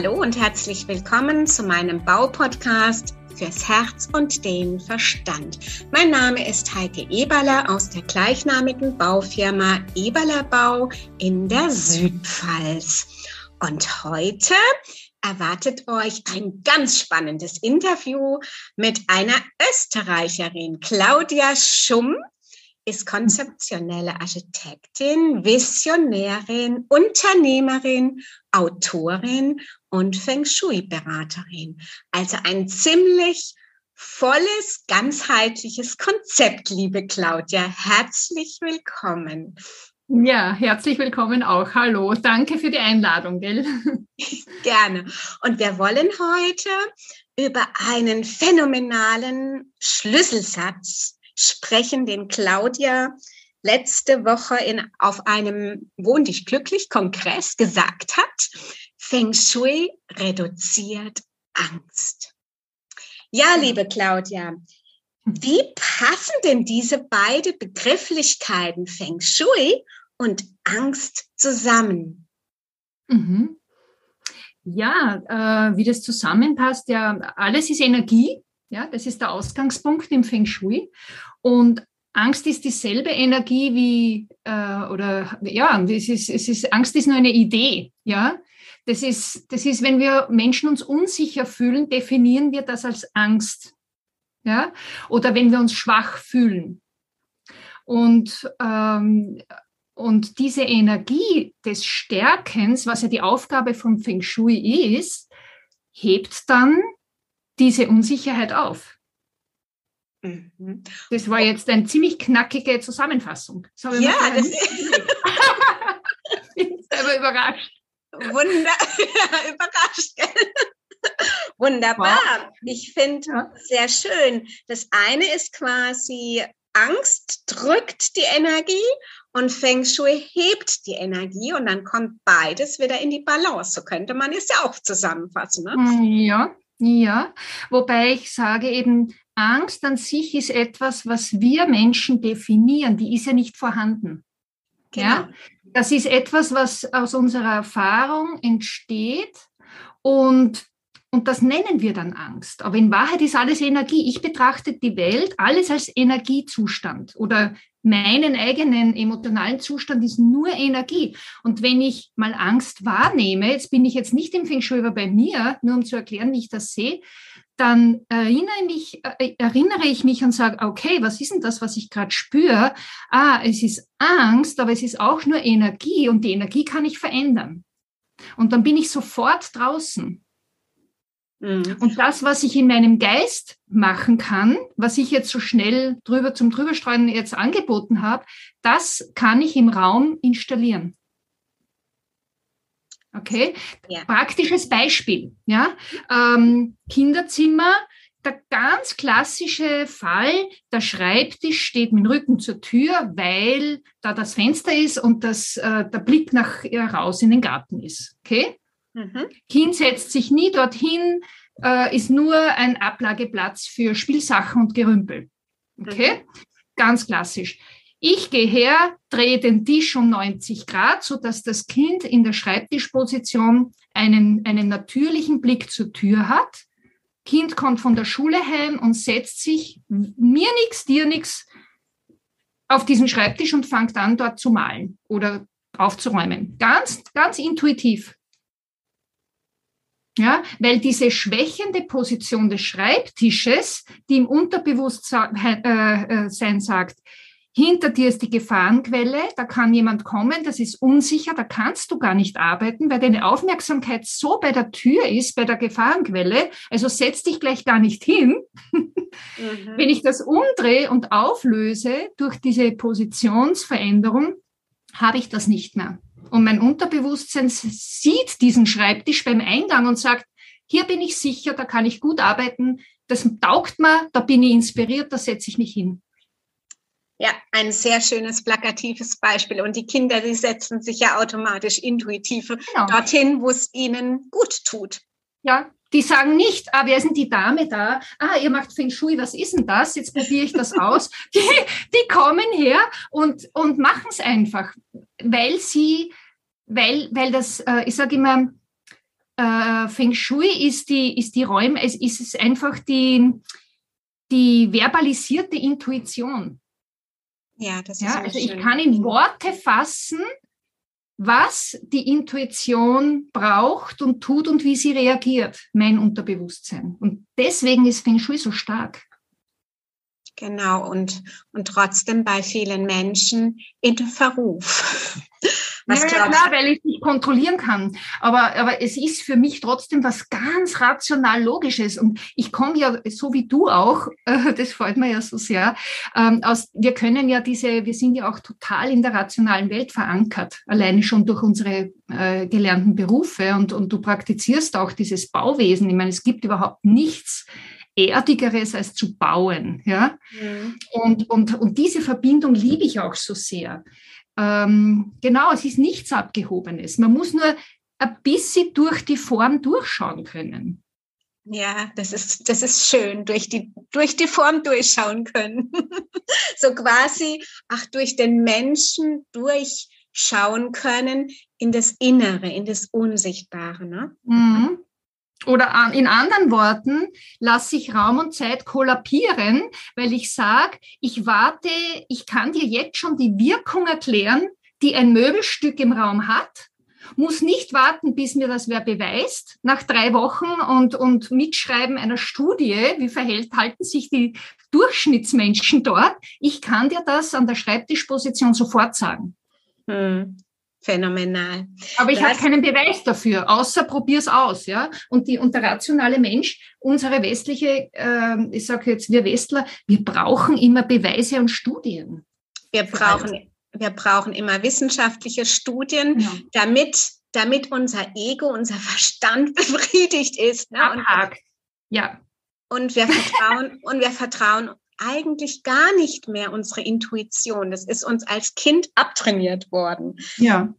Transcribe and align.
Hallo 0.00 0.14
und 0.22 0.40
herzlich 0.40 0.86
willkommen 0.86 1.44
zu 1.44 1.64
meinem 1.64 2.04
Baupodcast 2.04 3.16
fürs 3.34 3.68
Herz 3.68 4.08
und 4.12 4.44
den 4.44 4.78
Verstand. 4.78 5.58
Mein 5.90 6.10
Name 6.10 6.48
ist 6.48 6.72
Heike 6.72 7.04
Eberler 7.10 7.68
aus 7.68 7.90
der 7.90 8.02
gleichnamigen 8.02 8.96
Baufirma 8.96 9.80
Eberler 9.96 10.44
Bau 10.44 10.88
in 11.18 11.48
der 11.48 11.68
Südpfalz. 11.70 13.08
Und 13.58 14.04
heute 14.04 14.54
erwartet 15.20 15.88
euch 15.88 16.22
ein 16.32 16.62
ganz 16.62 17.00
spannendes 17.00 17.60
Interview 17.60 18.38
mit 18.76 19.00
einer 19.08 19.34
Österreicherin, 19.68 20.78
Claudia 20.78 21.56
Schumm 21.56 22.14
ist 22.88 23.04
konzeptionelle 23.04 24.18
Architektin, 24.18 25.44
Visionärin, 25.44 26.86
Unternehmerin, 26.88 28.22
Autorin 28.50 29.60
und 29.90 30.16
Feng 30.16 30.44
Shui-Beraterin. 30.44 31.80
Also 32.10 32.38
ein 32.44 32.68
ziemlich 32.68 33.54
volles, 33.94 34.84
ganzheitliches 34.86 35.96
Konzept, 35.96 36.70
liebe 36.70 37.06
Claudia. 37.06 37.62
Herzlich 37.62 38.58
willkommen. 38.60 39.56
Ja, 40.08 40.54
herzlich 40.54 40.98
willkommen 40.98 41.42
auch. 41.42 41.74
Hallo, 41.74 42.14
danke 42.14 42.58
für 42.58 42.70
die 42.70 42.78
Einladung, 42.78 43.40
gell? 43.40 43.66
Gerne. 44.62 45.04
Und 45.42 45.58
wir 45.58 45.78
wollen 45.78 46.08
heute 46.18 46.70
über 47.38 47.66
einen 47.88 48.24
phänomenalen 48.24 49.72
Schlüsselsatz 49.78 51.18
sprechen, 51.34 52.06
den 52.06 52.28
Claudia 52.28 53.10
letzte 53.62 54.24
Woche 54.24 54.56
in, 54.56 54.90
auf 54.98 55.26
einem 55.26 55.90
Wohn 55.96 56.24
dich 56.24 56.46
glücklich 56.46 56.88
Kongress 56.88 57.56
gesagt 57.56 58.16
hat. 58.16 58.48
Feng 59.10 59.32
Shui 59.32 59.90
reduziert 60.18 61.22
Angst. 61.54 62.34
Ja, 63.30 63.56
liebe 63.58 63.86
Claudia, 63.86 64.54
wie 65.24 65.62
passen 65.74 66.34
denn 66.44 66.66
diese 66.66 66.98
beiden 67.04 67.58
Begrifflichkeiten 67.58 68.86
Feng 68.86 69.18
Shui 69.20 69.82
und 70.18 70.44
Angst 70.64 71.30
zusammen? 71.36 72.28
Mhm. 73.08 73.56
Ja, 74.64 75.22
äh, 75.26 75.76
wie 75.78 75.84
das 75.84 76.02
zusammenpasst, 76.02 76.90
ja, 76.90 77.18
alles 77.36 77.70
ist 77.70 77.80
Energie. 77.80 78.42
Ja, 78.68 78.88
das 78.88 79.06
ist 79.06 79.22
der 79.22 79.32
Ausgangspunkt 79.32 80.12
im 80.12 80.22
Feng 80.22 80.44
Shui. 80.44 80.90
Und 81.40 81.82
Angst 82.12 82.46
ist 82.46 82.62
dieselbe 82.62 83.08
Energie 83.08 83.74
wie, 83.74 84.28
äh, 84.44 84.90
oder 84.90 85.38
ja, 85.40 85.82
es 85.82 86.10
ist, 86.10 86.28
es 86.28 86.46
ist, 86.48 86.70
Angst 86.74 86.94
ist 86.94 87.06
nur 87.06 87.16
eine 87.16 87.32
Idee. 87.32 87.90
Ja, 88.04 88.38
das 88.88 89.02
ist, 89.02 89.52
das 89.52 89.66
ist, 89.66 89.82
wenn 89.82 89.98
wir 89.98 90.28
Menschen 90.30 90.66
uns 90.66 90.80
unsicher 90.80 91.44
fühlen, 91.44 91.90
definieren 91.90 92.52
wir 92.52 92.62
das 92.62 92.86
als 92.86 93.14
Angst. 93.14 93.74
Ja, 94.44 94.72
oder 95.10 95.34
wenn 95.34 95.50
wir 95.50 95.58
uns 95.58 95.74
schwach 95.74 96.16
fühlen. 96.16 96.80
Und, 97.84 98.50
ähm, 98.62 99.42
und 99.92 100.38
diese 100.38 100.62
Energie 100.62 101.54
des 101.66 101.84
Stärkens, 101.84 102.86
was 102.86 103.02
ja 103.02 103.08
die 103.08 103.20
Aufgabe 103.20 103.74
vom 103.74 103.98
Feng 103.98 104.22
Shui 104.22 104.96
ist, 104.96 105.30
hebt 105.92 106.48
dann 106.48 106.80
diese 107.58 107.88
Unsicherheit 107.88 108.54
auf. 108.54 108.98
Mhm. 110.22 110.82
Das 111.10 111.28
war 111.28 111.40
jetzt 111.40 111.68
eine 111.68 111.84
ziemlich 111.84 112.18
knackige 112.18 112.80
Zusammenfassung. 112.80 113.66
Das 113.82 114.00
ja, 114.00 114.14
das 114.34 114.46
ist. 114.46 115.00
ich 116.54 116.68
bin 116.68 116.82
selber 116.90 117.18
überrascht. 117.18 117.77
Wunder, 118.32 118.70
überrascht, 119.54 120.16
gell? 120.16 120.52
Wunderbar. 121.58 122.52
Ich 122.64 122.92
finde 122.92 123.28
ja. 123.28 123.52
sehr 123.56 123.88
schön. 123.88 124.48
Das 124.66 124.88
eine 124.90 125.34
ist 125.34 125.52
quasi 125.52 126.44
Angst 126.72 127.44
drückt 127.46 128.16
die 128.16 128.26
Energie 128.36 128.74
und 129.32 129.50
Feng 129.50 129.84
Shui 129.84 130.22
hebt 130.32 130.86
die 130.86 130.92
Energie 130.92 131.52
und 131.52 131.66
dann 131.66 131.84
kommt 131.84 132.20
beides 132.24 132.78
wieder 132.78 133.00
in 133.00 133.10
die 133.10 133.20
Balance. 133.20 133.72
So 133.72 133.82
könnte 133.82 134.14
man 134.14 134.32
es 134.32 134.48
ja 134.48 134.64
auch 134.64 134.78
zusammenfassen. 134.78 135.64
Ne? 135.64 136.24
Ja, 136.24 136.54
ja. 136.78 137.34
Wobei 137.70 138.12
ich 138.12 138.32
sage 138.32 138.68
eben, 138.68 139.14
Angst 139.34 139.84
an 139.84 139.96
sich 139.96 140.34
ist 140.34 140.50
etwas, 140.50 141.06
was 141.06 141.40
wir 141.40 141.66
Menschen 141.66 142.20
definieren, 142.20 142.96
die 142.96 143.14
ist 143.14 143.26
ja 143.26 143.32
nicht 143.32 143.56
vorhanden. 143.56 144.24
Genau. 144.98 145.10
Ja? 145.10 145.28
Das 145.64 145.92
ist 145.92 146.06
etwas, 146.06 146.52
was 146.52 146.92
aus 146.92 147.14
unserer 147.14 147.54
Erfahrung 147.54 148.38
entsteht 148.42 149.36
und, 150.02 150.64
und 151.10 151.28
das 151.28 151.42
nennen 151.42 151.80
wir 151.80 151.92
dann 151.92 152.14
Angst. 152.14 152.62
Aber 152.62 152.76
in 152.76 152.90
Wahrheit 152.90 153.20
ist 153.20 153.36
alles 153.36 153.60
Energie. 153.60 154.08
Ich 154.08 154.22
betrachte 154.22 154.72
die 154.72 154.96
Welt 154.96 155.34
alles 155.36 155.70
als 155.70 155.90
Energiezustand 155.94 157.14
oder 157.16 157.54
meinen 157.82 158.36
eigenen 158.36 158.96
emotionalen 158.96 159.60
Zustand 159.60 160.04
ist 160.04 160.18
nur 160.18 160.48
Energie. 160.48 161.16
Und 161.42 161.62
wenn 161.62 161.80
ich 161.80 162.10
mal 162.16 162.34
Angst 162.34 162.84
wahrnehme, 162.84 163.50
jetzt 163.50 163.70
bin 163.70 163.84
ich 163.84 163.94
jetzt 163.94 164.12
nicht 164.12 164.34
im 164.34 164.46
Feng 164.46 164.62
Shui, 164.62 164.82
bei 164.90 165.06
mir, 165.06 165.58
nur 165.62 165.76
um 165.76 165.84
zu 165.84 165.96
erklären, 165.96 166.32
wie 166.32 166.40
ich 166.40 166.48
das 166.48 166.72
sehe, 166.72 167.00
dann 167.58 168.00
erinnere, 168.08 168.64
mich, 168.66 169.02
äh, 169.18 169.34
erinnere 169.38 169.86
ich 169.86 170.04
mich 170.04 170.24
und 170.24 170.32
sage, 170.32 170.64
okay, 170.64 171.02
was 171.02 171.20
ist 171.20 171.32
denn 171.32 171.40
das, 171.40 171.60
was 171.60 171.76
ich 171.76 171.90
gerade 171.90 172.10
spüre? 172.10 172.74
Ah, 173.10 173.40
es 173.44 173.62
ist 173.62 173.88
Angst, 173.98 174.60
aber 174.60 174.72
es 174.72 174.82
ist 174.82 175.00
auch 175.00 175.26
nur 175.26 175.44
Energie 175.44 176.08
und 176.08 176.24
die 176.24 176.32
Energie 176.32 176.64
kann 176.64 176.84
ich 176.84 176.98
verändern. 176.98 177.64
Und 178.36 178.52
dann 178.52 178.62
bin 178.62 178.76
ich 178.76 178.90
sofort 178.90 179.54
draußen. 179.54 180.24
Mhm. 181.40 181.76
Und 181.80 181.98
das, 181.98 182.22
was 182.22 182.42
ich 182.42 182.56
in 182.56 182.66
meinem 182.66 182.98
Geist 182.98 183.58
machen 183.68 184.18
kann, 184.18 184.56
was 184.76 184.98
ich 184.98 185.10
jetzt 185.10 185.30
so 185.30 185.40
schnell 185.40 185.98
drüber 186.04 186.34
zum 186.34 186.50
Drüberstreuen 186.50 187.08
jetzt 187.08 187.34
angeboten 187.34 188.02
habe, 188.02 188.24
das 188.62 189.12
kann 189.14 189.40
ich 189.40 189.56
im 189.56 189.68
Raum 189.68 190.18
installieren. 190.22 190.96
Okay, 193.16 193.54
ja. 193.88 194.04
praktisches 194.04 194.68
Beispiel. 194.68 195.32
Ja, 195.46 195.76
ähm, 196.10 196.76
Kinderzimmer. 196.90 197.74
Der 198.24 198.42
ganz 198.50 198.96
klassische 198.96 199.86
Fall, 199.86 200.34
der 200.72 200.80
Schreibtisch 200.80 201.64
steht 201.64 201.92
mit 201.92 202.04
dem 202.04 202.10
Rücken 202.10 202.40
zur 202.40 202.60
Tür, 202.60 203.12
weil 203.14 203.80
da 204.02 204.12
das 204.12 204.34
Fenster 204.34 204.74
ist 204.74 204.98
und 204.98 205.22
das, 205.22 205.56
äh, 205.56 205.88
der 205.88 206.00
Blick 206.00 206.32
nach 206.32 206.64
äh, 206.64 206.80
raus 206.80 207.22
in 207.22 207.30
den 207.30 207.40
Garten 207.40 207.80
ist. 207.80 208.16
Okay? 208.24 208.56
Mhm. 208.92 209.26
Kind 209.48 209.76
setzt 209.76 210.10
sich 210.10 210.32
nie 210.32 210.50
dorthin, 210.50 211.20
äh, 211.62 211.94
ist 211.94 212.10
nur 212.10 212.34
ein 212.34 212.76
Ablageplatz 212.76 213.66
für 213.66 213.94
Spielsachen 213.94 214.62
und 214.62 214.74
Gerümpel. 214.74 215.30
Okay? 215.80 216.16
Mhm. 216.16 216.42
Ganz 216.74 217.06
klassisch. 217.06 217.58
Ich 218.00 218.30
gehe 218.30 218.46
her, 218.46 218.96
drehe 219.10 219.40
den 219.40 219.64
Tisch 219.64 219.96
um 219.96 220.08
90 220.08 220.66
Grad, 220.66 221.02
so 221.02 221.16
dass 221.16 221.42
das 221.42 221.66
Kind 221.66 222.04
in 222.04 222.22
der 222.22 222.32
Schreibtischposition 222.32 223.72
einen, 223.92 224.44
einen 224.46 224.68
natürlichen 224.68 225.40
Blick 225.40 225.70
zur 225.70 225.92
Tür 225.92 226.28
hat. 226.28 226.64
Kind 227.24 227.56
kommt 227.56 227.80
von 227.80 227.96
der 227.96 228.04
Schule 228.04 228.38
heim 228.38 228.78
und 228.78 228.94
setzt 228.94 229.42
sich, 229.42 229.80
mir 229.88 230.48
nichts, 230.62 230.84
dir 230.84 231.06
nichts, 231.06 231.46
auf 232.68 232.84
diesen 232.84 233.08
Schreibtisch 233.08 233.52
und 233.54 233.66
fängt 233.66 233.96
an, 233.96 234.16
dort 234.16 234.38
zu 234.38 234.50
malen 234.50 234.98
oder 235.08 235.46
aufzuräumen. 235.76 236.56
Ganz, 236.58 237.02
ganz 237.14 237.38
intuitiv. 237.38 238.14
Ja, 240.18 240.42
weil 240.58 240.80
diese 240.80 241.10
schwächende 241.10 241.82
Position 241.82 242.48
des 242.48 242.60
Schreibtisches, 242.60 243.84
die 244.08 244.16
im 244.16 244.26
Unterbewusstsein 244.26 245.36
äh, 245.64 246.26
äh, 246.26 246.60
sagt, 246.60 246.98
hinter 247.58 247.90
dir 247.90 248.08
ist 248.08 248.22
die 248.22 248.30
Gefahrenquelle, 248.30 249.18
da 249.36 249.44
kann 249.44 249.74
jemand 249.74 250.04
kommen, 250.04 250.44
das 250.44 250.60
ist 250.60 250.80
unsicher, 250.80 251.34
da 251.34 251.42
kannst 251.42 251.90
du 251.90 251.98
gar 251.98 252.14
nicht 252.14 252.36
arbeiten, 252.36 252.88
weil 252.88 253.00
deine 253.00 253.26
Aufmerksamkeit 253.26 254.06
so 254.06 254.38
bei 254.40 254.52
der 254.52 254.70
Tür 254.70 255.06
ist, 255.06 255.34
bei 255.34 255.44
der 255.44 255.56
Gefahrenquelle, 255.56 256.50
also 256.70 256.86
setz 256.86 257.24
dich 257.24 257.40
gleich 257.40 257.64
gar 257.64 257.80
nicht 257.80 258.04
hin. 258.04 258.36
Mhm. 258.72 259.76
Wenn 259.76 259.88
ich 259.88 260.02
das 260.02 260.20
umdrehe 260.20 260.88
und 260.88 261.10
auflöse 261.10 262.10
durch 262.16 262.36
diese 262.36 262.70
Positionsveränderung, 262.70 264.34
habe 264.94 265.18
ich 265.18 265.28
das 265.28 265.48
nicht 265.48 265.74
mehr. 265.74 265.98
Und 266.30 266.44
mein 266.44 266.60
Unterbewusstsein 266.60 267.48
sieht 267.48 268.40
diesen 268.40 268.66
Schreibtisch 268.66 269.24
beim 269.24 269.40
Eingang 269.40 269.88
und 269.88 269.98
sagt, 269.98 270.26
hier 270.66 270.84
bin 270.84 271.00
ich 271.00 271.16
sicher, 271.16 271.54
da 271.54 271.64
kann 271.64 271.86
ich 271.86 272.00
gut 272.00 272.20
arbeiten, 272.20 272.78
das 273.08 273.28
taugt 273.40 273.80
mir, 273.80 274.08
da 274.12 274.20
bin 274.20 274.44
ich 274.44 274.52
inspiriert, 274.52 275.12
da 275.12 275.18
setze 275.18 275.50
ich 275.50 275.58
mich 275.58 275.72
hin. 275.72 276.02
Ja, 277.18 277.30
ein 277.50 277.72
sehr 277.72 278.00
schönes 278.00 278.44
plakatives 278.44 279.18
Beispiel. 279.18 279.60
Und 279.60 279.74
die 279.74 279.86
Kinder, 279.86 280.20
die 280.20 280.34
setzen 280.34 280.80
sich 280.80 281.00
ja 281.00 281.18
automatisch 281.18 281.78
intuitiv 281.78 282.48
genau. 282.48 282.86
dorthin, 282.86 283.40
wo 283.40 283.50
es 283.50 283.70
ihnen 283.72 284.30
gut 284.30 284.64
tut. 284.64 285.00
Ja, 285.42 285.70
die 285.92 286.02
sagen 286.02 286.36
nicht, 286.36 286.72
ah, 286.72 286.82
wer 286.84 286.98
ist 286.98 287.04
denn 287.04 287.14
die 287.14 287.28
Dame 287.28 287.68
da? 287.68 288.00
Ah, 288.18 288.36
ihr 288.42 288.50
macht 288.50 288.74
Feng 288.74 288.90
Shui, 288.90 289.16
was 289.16 289.34
ist 289.34 289.54
denn 289.54 289.66
das? 289.66 289.96
Jetzt 289.96 290.14
probiere 290.14 290.44
ich 290.44 290.52
das 290.52 290.72
aus. 290.72 291.10
Die, 291.34 291.40
die 291.40 292.08
kommen 292.08 292.44
her 292.54 292.78
und, 293.10 293.48
und 293.54 293.78
machen 293.78 294.06
es 294.10 294.20
einfach, 294.20 294.74
weil 295.22 295.58
sie, 295.58 296.12
weil, 296.66 297.08
weil 297.12 297.32
das, 297.32 297.60
äh, 297.60 297.84
ich 297.86 297.94
sage 297.94 298.16
immer, 298.16 298.48
äh, 299.36 299.88
Feng 299.88 300.14
Shui 300.14 300.48
ist 300.66 300.88
die, 300.90 301.18
ist 301.18 301.34
die 301.36 301.44
Räume, 301.44 301.82
es 301.82 301.94
ist 301.94 302.20
es 302.20 302.34
einfach 302.34 302.78
die, 302.80 303.32
die 304.30 304.72
verbalisierte 304.72 305.56
Intuition. 305.56 306.60
Ja, 307.58 307.82
das 307.82 308.00
ist 308.00 308.06
ja, 308.06 308.22
also 308.22 308.38
ich 308.38 308.56
kann 308.58 308.78
in 308.78 309.02
Worte 309.02 309.52
fassen, 309.52 310.20
was 311.16 311.76
die 311.82 312.08
Intuition 312.08 313.28
braucht 313.32 314.00
und 314.00 314.20
tut 314.20 314.46
und 314.46 314.62
wie 314.62 314.76
sie 314.76 314.92
reagiert, 314.92 315.60
mein 315.72 315.98
Unterbewusstsein. 315.98 316.96
Und 317.00 317.26
deswegen 317.36 317.86
ist 317.86 318.04
Feng 318.04 318.20
Shui 318.20 318.38
so 318.38 318.52
stark. 318.52 319.02
Genau, 320.36 320.88
und, 320.88 321.24
und 321.50 321.66
trotzdem 321.66 322.22
bei 322.22 322.44
vielen 322.44 322.84
Menschen 322.84 323.58
in 323.80 323.98
Verruf. 323.98 325.20
Was 325.88 326.02
ja, 326.02 326.18
ja, 326.18 326.28
klar, 326.28 326.52
weil 326.52 326.66
ich 326.66 326.84
nicht 326.84 327.00
kontrollieren 327.00 327.56
kann. 327.56 327.96
Aber, 328.20 328.54
aber 328.54 328.82
es 328.82 328.98
ist 328.98 329.22
für 329.22 329.36
mich 329.36 329.60
trotzdem 329.60 330.04
was 330.04 330.28
ganz 330.28 330.82
rational 330.82 331.42
Logisches. 331.42 331.96
Und 331.96 332.20
ich 332.36 332.52
komme 332.52 332.78
ja, 332.78 332.98
so 333.08 333.32
wie 333.32 333.48
du 333.48 333.68
auch, 333.68 334.08
äh, 334.26 334.52
das 334.52 334.74
freut 334.74 334.98
mir 334.98 335.10
ja 335.10 335.22
so 335.22 335.38
sehr, 335.38 335.74
ähm, 336.14 336.40
aus, 336.44 336.68
wir 336.74 336.92
können 336.92 337.30
ja 337.30 337.40
diese, 337.40 337.86
wir 337.86 337.94
sind 337.94 338.14
ja 338.14 338.30
auch 338.30 338.40
total 338.40 338.90
in 338.90 339.00
der 339.00 339.14
rationalen 339.14 339.70
Welt 339.70 339.92
verankert, 339.92 340.60
alleine 340.66 341.02
schon 341.02 341.24
durch 341.24 341.42
unsere 341.42 341.90
äh, 342.10 342.46
gelernten 342.46 342.94
Berufe. 342.94 343.54
Und, 343.54 343.72
und 343.72 343.90
du 343.90 344.00
praktizierst 344.02 344.76
auch 344.76 344.92
dieses 344.92 345.30
Bauwesen. 345.30 345.88
Ich 345.88 345.96
meine, 345.96 346.10
es 346.10 346.22
gibt 346.22 346.44
überhaupt 346.44 346.84
nichts, 346.84 347.46
Erdigeres 348.06 348.76
als 348.76 348.94
zu 348.94 349.16
bauen. 349.16 349.82
Ja? 349.84 350.18
Mhm. 350.40 350.76
Und, 350.92 351.30
und, 351.30 351.54
und 351.54 351.78
diese 351.78 352.00
Verbindung 352.00 352.54
liebe 352.54 352.84
ich 352.84 353.00
auch 353.00 353.14
so 353.14 353.34
sehr. 353.34 353.82
Ähm, 354.38 355.12
genau, 355.20 355.52
es 355.52 355.64
ist 355.64 355.78
nichts 355.78 356.12
Abgehobenes. 356.12 356.98
Man 356.98 357.12
muss 357.12 357.32
nur 357.32 357.56
ein 357.98 358.16
bisschen 358.22 358.72
durch 358.72 359.04
die 359.04 359.16
Form 359.16 359.60
durchschauen 359.60 360.22
können. 360.22 360.84
Ja, 361.44 361.90
das 361.96 362.12
ist, 362.12 362.48
das 362.48 362.62
ist 362.62 362.88
schön, 362.88 363.24
durch 363.24 363.48
die, 363.48 363.72
durch 363.90 364.16
die 364.16 364.28
Form 364.28 364.62
durchschauen 364.62 365.24
können. 365.24 365.72
so 366.56 366.74
quasi, 366.74 367.42
ach, 367.68 367.86
durch 367.86 368.16
den 368.16 368.44
Menschen 368.44 369.26
durchschauen 369.32 370.72
können 370.72 371.30
in 371.56 371.72
das 371.72 371.96
Innere, 371.98 372.48
in 372.50 372.64
das 372.64 372.86
Unsichtbare. 372.92 373.86
Ne? 373.86 374.16
Mhm. 374.24 374.78
Oder 375.46 375.92
in 375.92 376.06
anderen 376.06 376.50
Worten, 376.50 377.08
lasse 377.38 377.76
ich 377.76 377.94
Raum 377.94 378.18
und 378.18 378.34
Zeit 378.34 378.64
kollabieren, 378.64 379.62
weil 379.94 380.12
ich 380.12 380.32
sage, 380.32 380.78
ich 381.00 381.26
warte, 381.26 381.68
ich 382.08 382.26
kann 382.26 382.52
dir 382.52 382.64
jetzt 382.64 382.98
schon 382.98 383.16
die 383.16 383.34
Wirkung 383.38 383.86
erklären, 383.86 384.48
die 384.82 384.94
ein 384.94 385.12
Möbelstück 385.12 385.78
im 385.80 385.92
Raum 385.92 386.26
hat, 386.26 386.68
muss 387.16 387.40
nicht 387.40 387.72
warten, 387.72 388.14
bis 388.14 388.34
mir 388.34 388.48
das 388.48 388.68
wer 388.68 388.80
beweist, 388.80 389.58
nach 389.62 389.82
drei 389.82 390.12
Wochen 390.12 390.60
und, 390.60 390.94
und 390.94 391.30
Mitschreiben 391.30 391.96
einer 391.96 392.18
Studie, 392.18 392.76
wie 392.98 393.08
verhält, 393.08 393.52
halten 393.56 393.84
sich 393.84 394.10
die 394.10 394.34
Durchschnittsmenschen 394.72 395.82
dort. 395.82 396.16
Ich 396.40 396.60
kann 396.60 396.90
dir 396.90 397.02
das 397.06 397.34
an 397.34 397.46
der 397.46 397.54
Schreibtischposition 397.54 398.52
sofort 398.52 398.94
sagen. 398.94 399.36
Hm 399.88 400.36
phänomenal. 400.88 401.66
Aber 401.98 402.10
ich 402.10 402.22
habe 402.22 402.34
keinen 402.38 402.62
Beweis 402.62 403.04
dafür, 403.04 403.48
außer 403.48 403.84
probier's 403.84 404.26
aus, 404.26 404.64
ja. 404.66 404.90
Und 405.10 405.28
die 405.28 405.38
und 405.38 405.54
der 405.54 405.62
rationale 405.62 406.18
Mensch, 406.18 406.74
unsere 406.78 407.22
westliche, 407.22 407.90
äh, 407.92 408.36
ich 408.50 408.64
sage 408.66 408.92
jetzt 408.92 409.10
wir 409.10 409.24
Westler, 409.24 409.66
wir 409.86 410.02
brauchen 410.02 410.56
immer 410.56 410.82
Beweise 410.82 411.38
und 411.38 411.50
Studien. 411.50 412.24
Wir 412.72 412.84
brauchen, 412.84 413.50
wir 413.72 413.90
brauchen 413.90 414.32
immer 414.32 414.62
wissenschaftliche 414.62 415.44
Studien, 415.44 416.20
ja. 416.20 416.30
damit 416.52 417.18
damit 417.32 417.70
unser 417.70 418.06
Ego, 418.16 418.46
unser 418.46 418.76
Verstand 418.76 419.54
befriedigt 419.54 420.38
ist. 420.38 420.72
Ne? 420.72 420.80
Und, 420.90 421.04
ja. 421.90 422.18
Und 422.70 422.96
wir 422.96 423.06
vertrauen 423.06 423.78
und 423.82 424.00
wir 424.00 424.10
vertrauen 424.10 424.70
eigentlich 424.98 425.62
gar 425.62 425.94
nicht 425.96 426.28
mehr 426.28 426.52
unsere 426.52 426.82
Intuition. 426.82 427.70
Das 427.70 427.86
ist 427.86 428.04
uns 428.04 428.26
als 428.26 428.54
Kind 428.54 428.88
abtrainiert 428.94 429.70
worden. 429.72 430.16
Ja. 430.36 430.74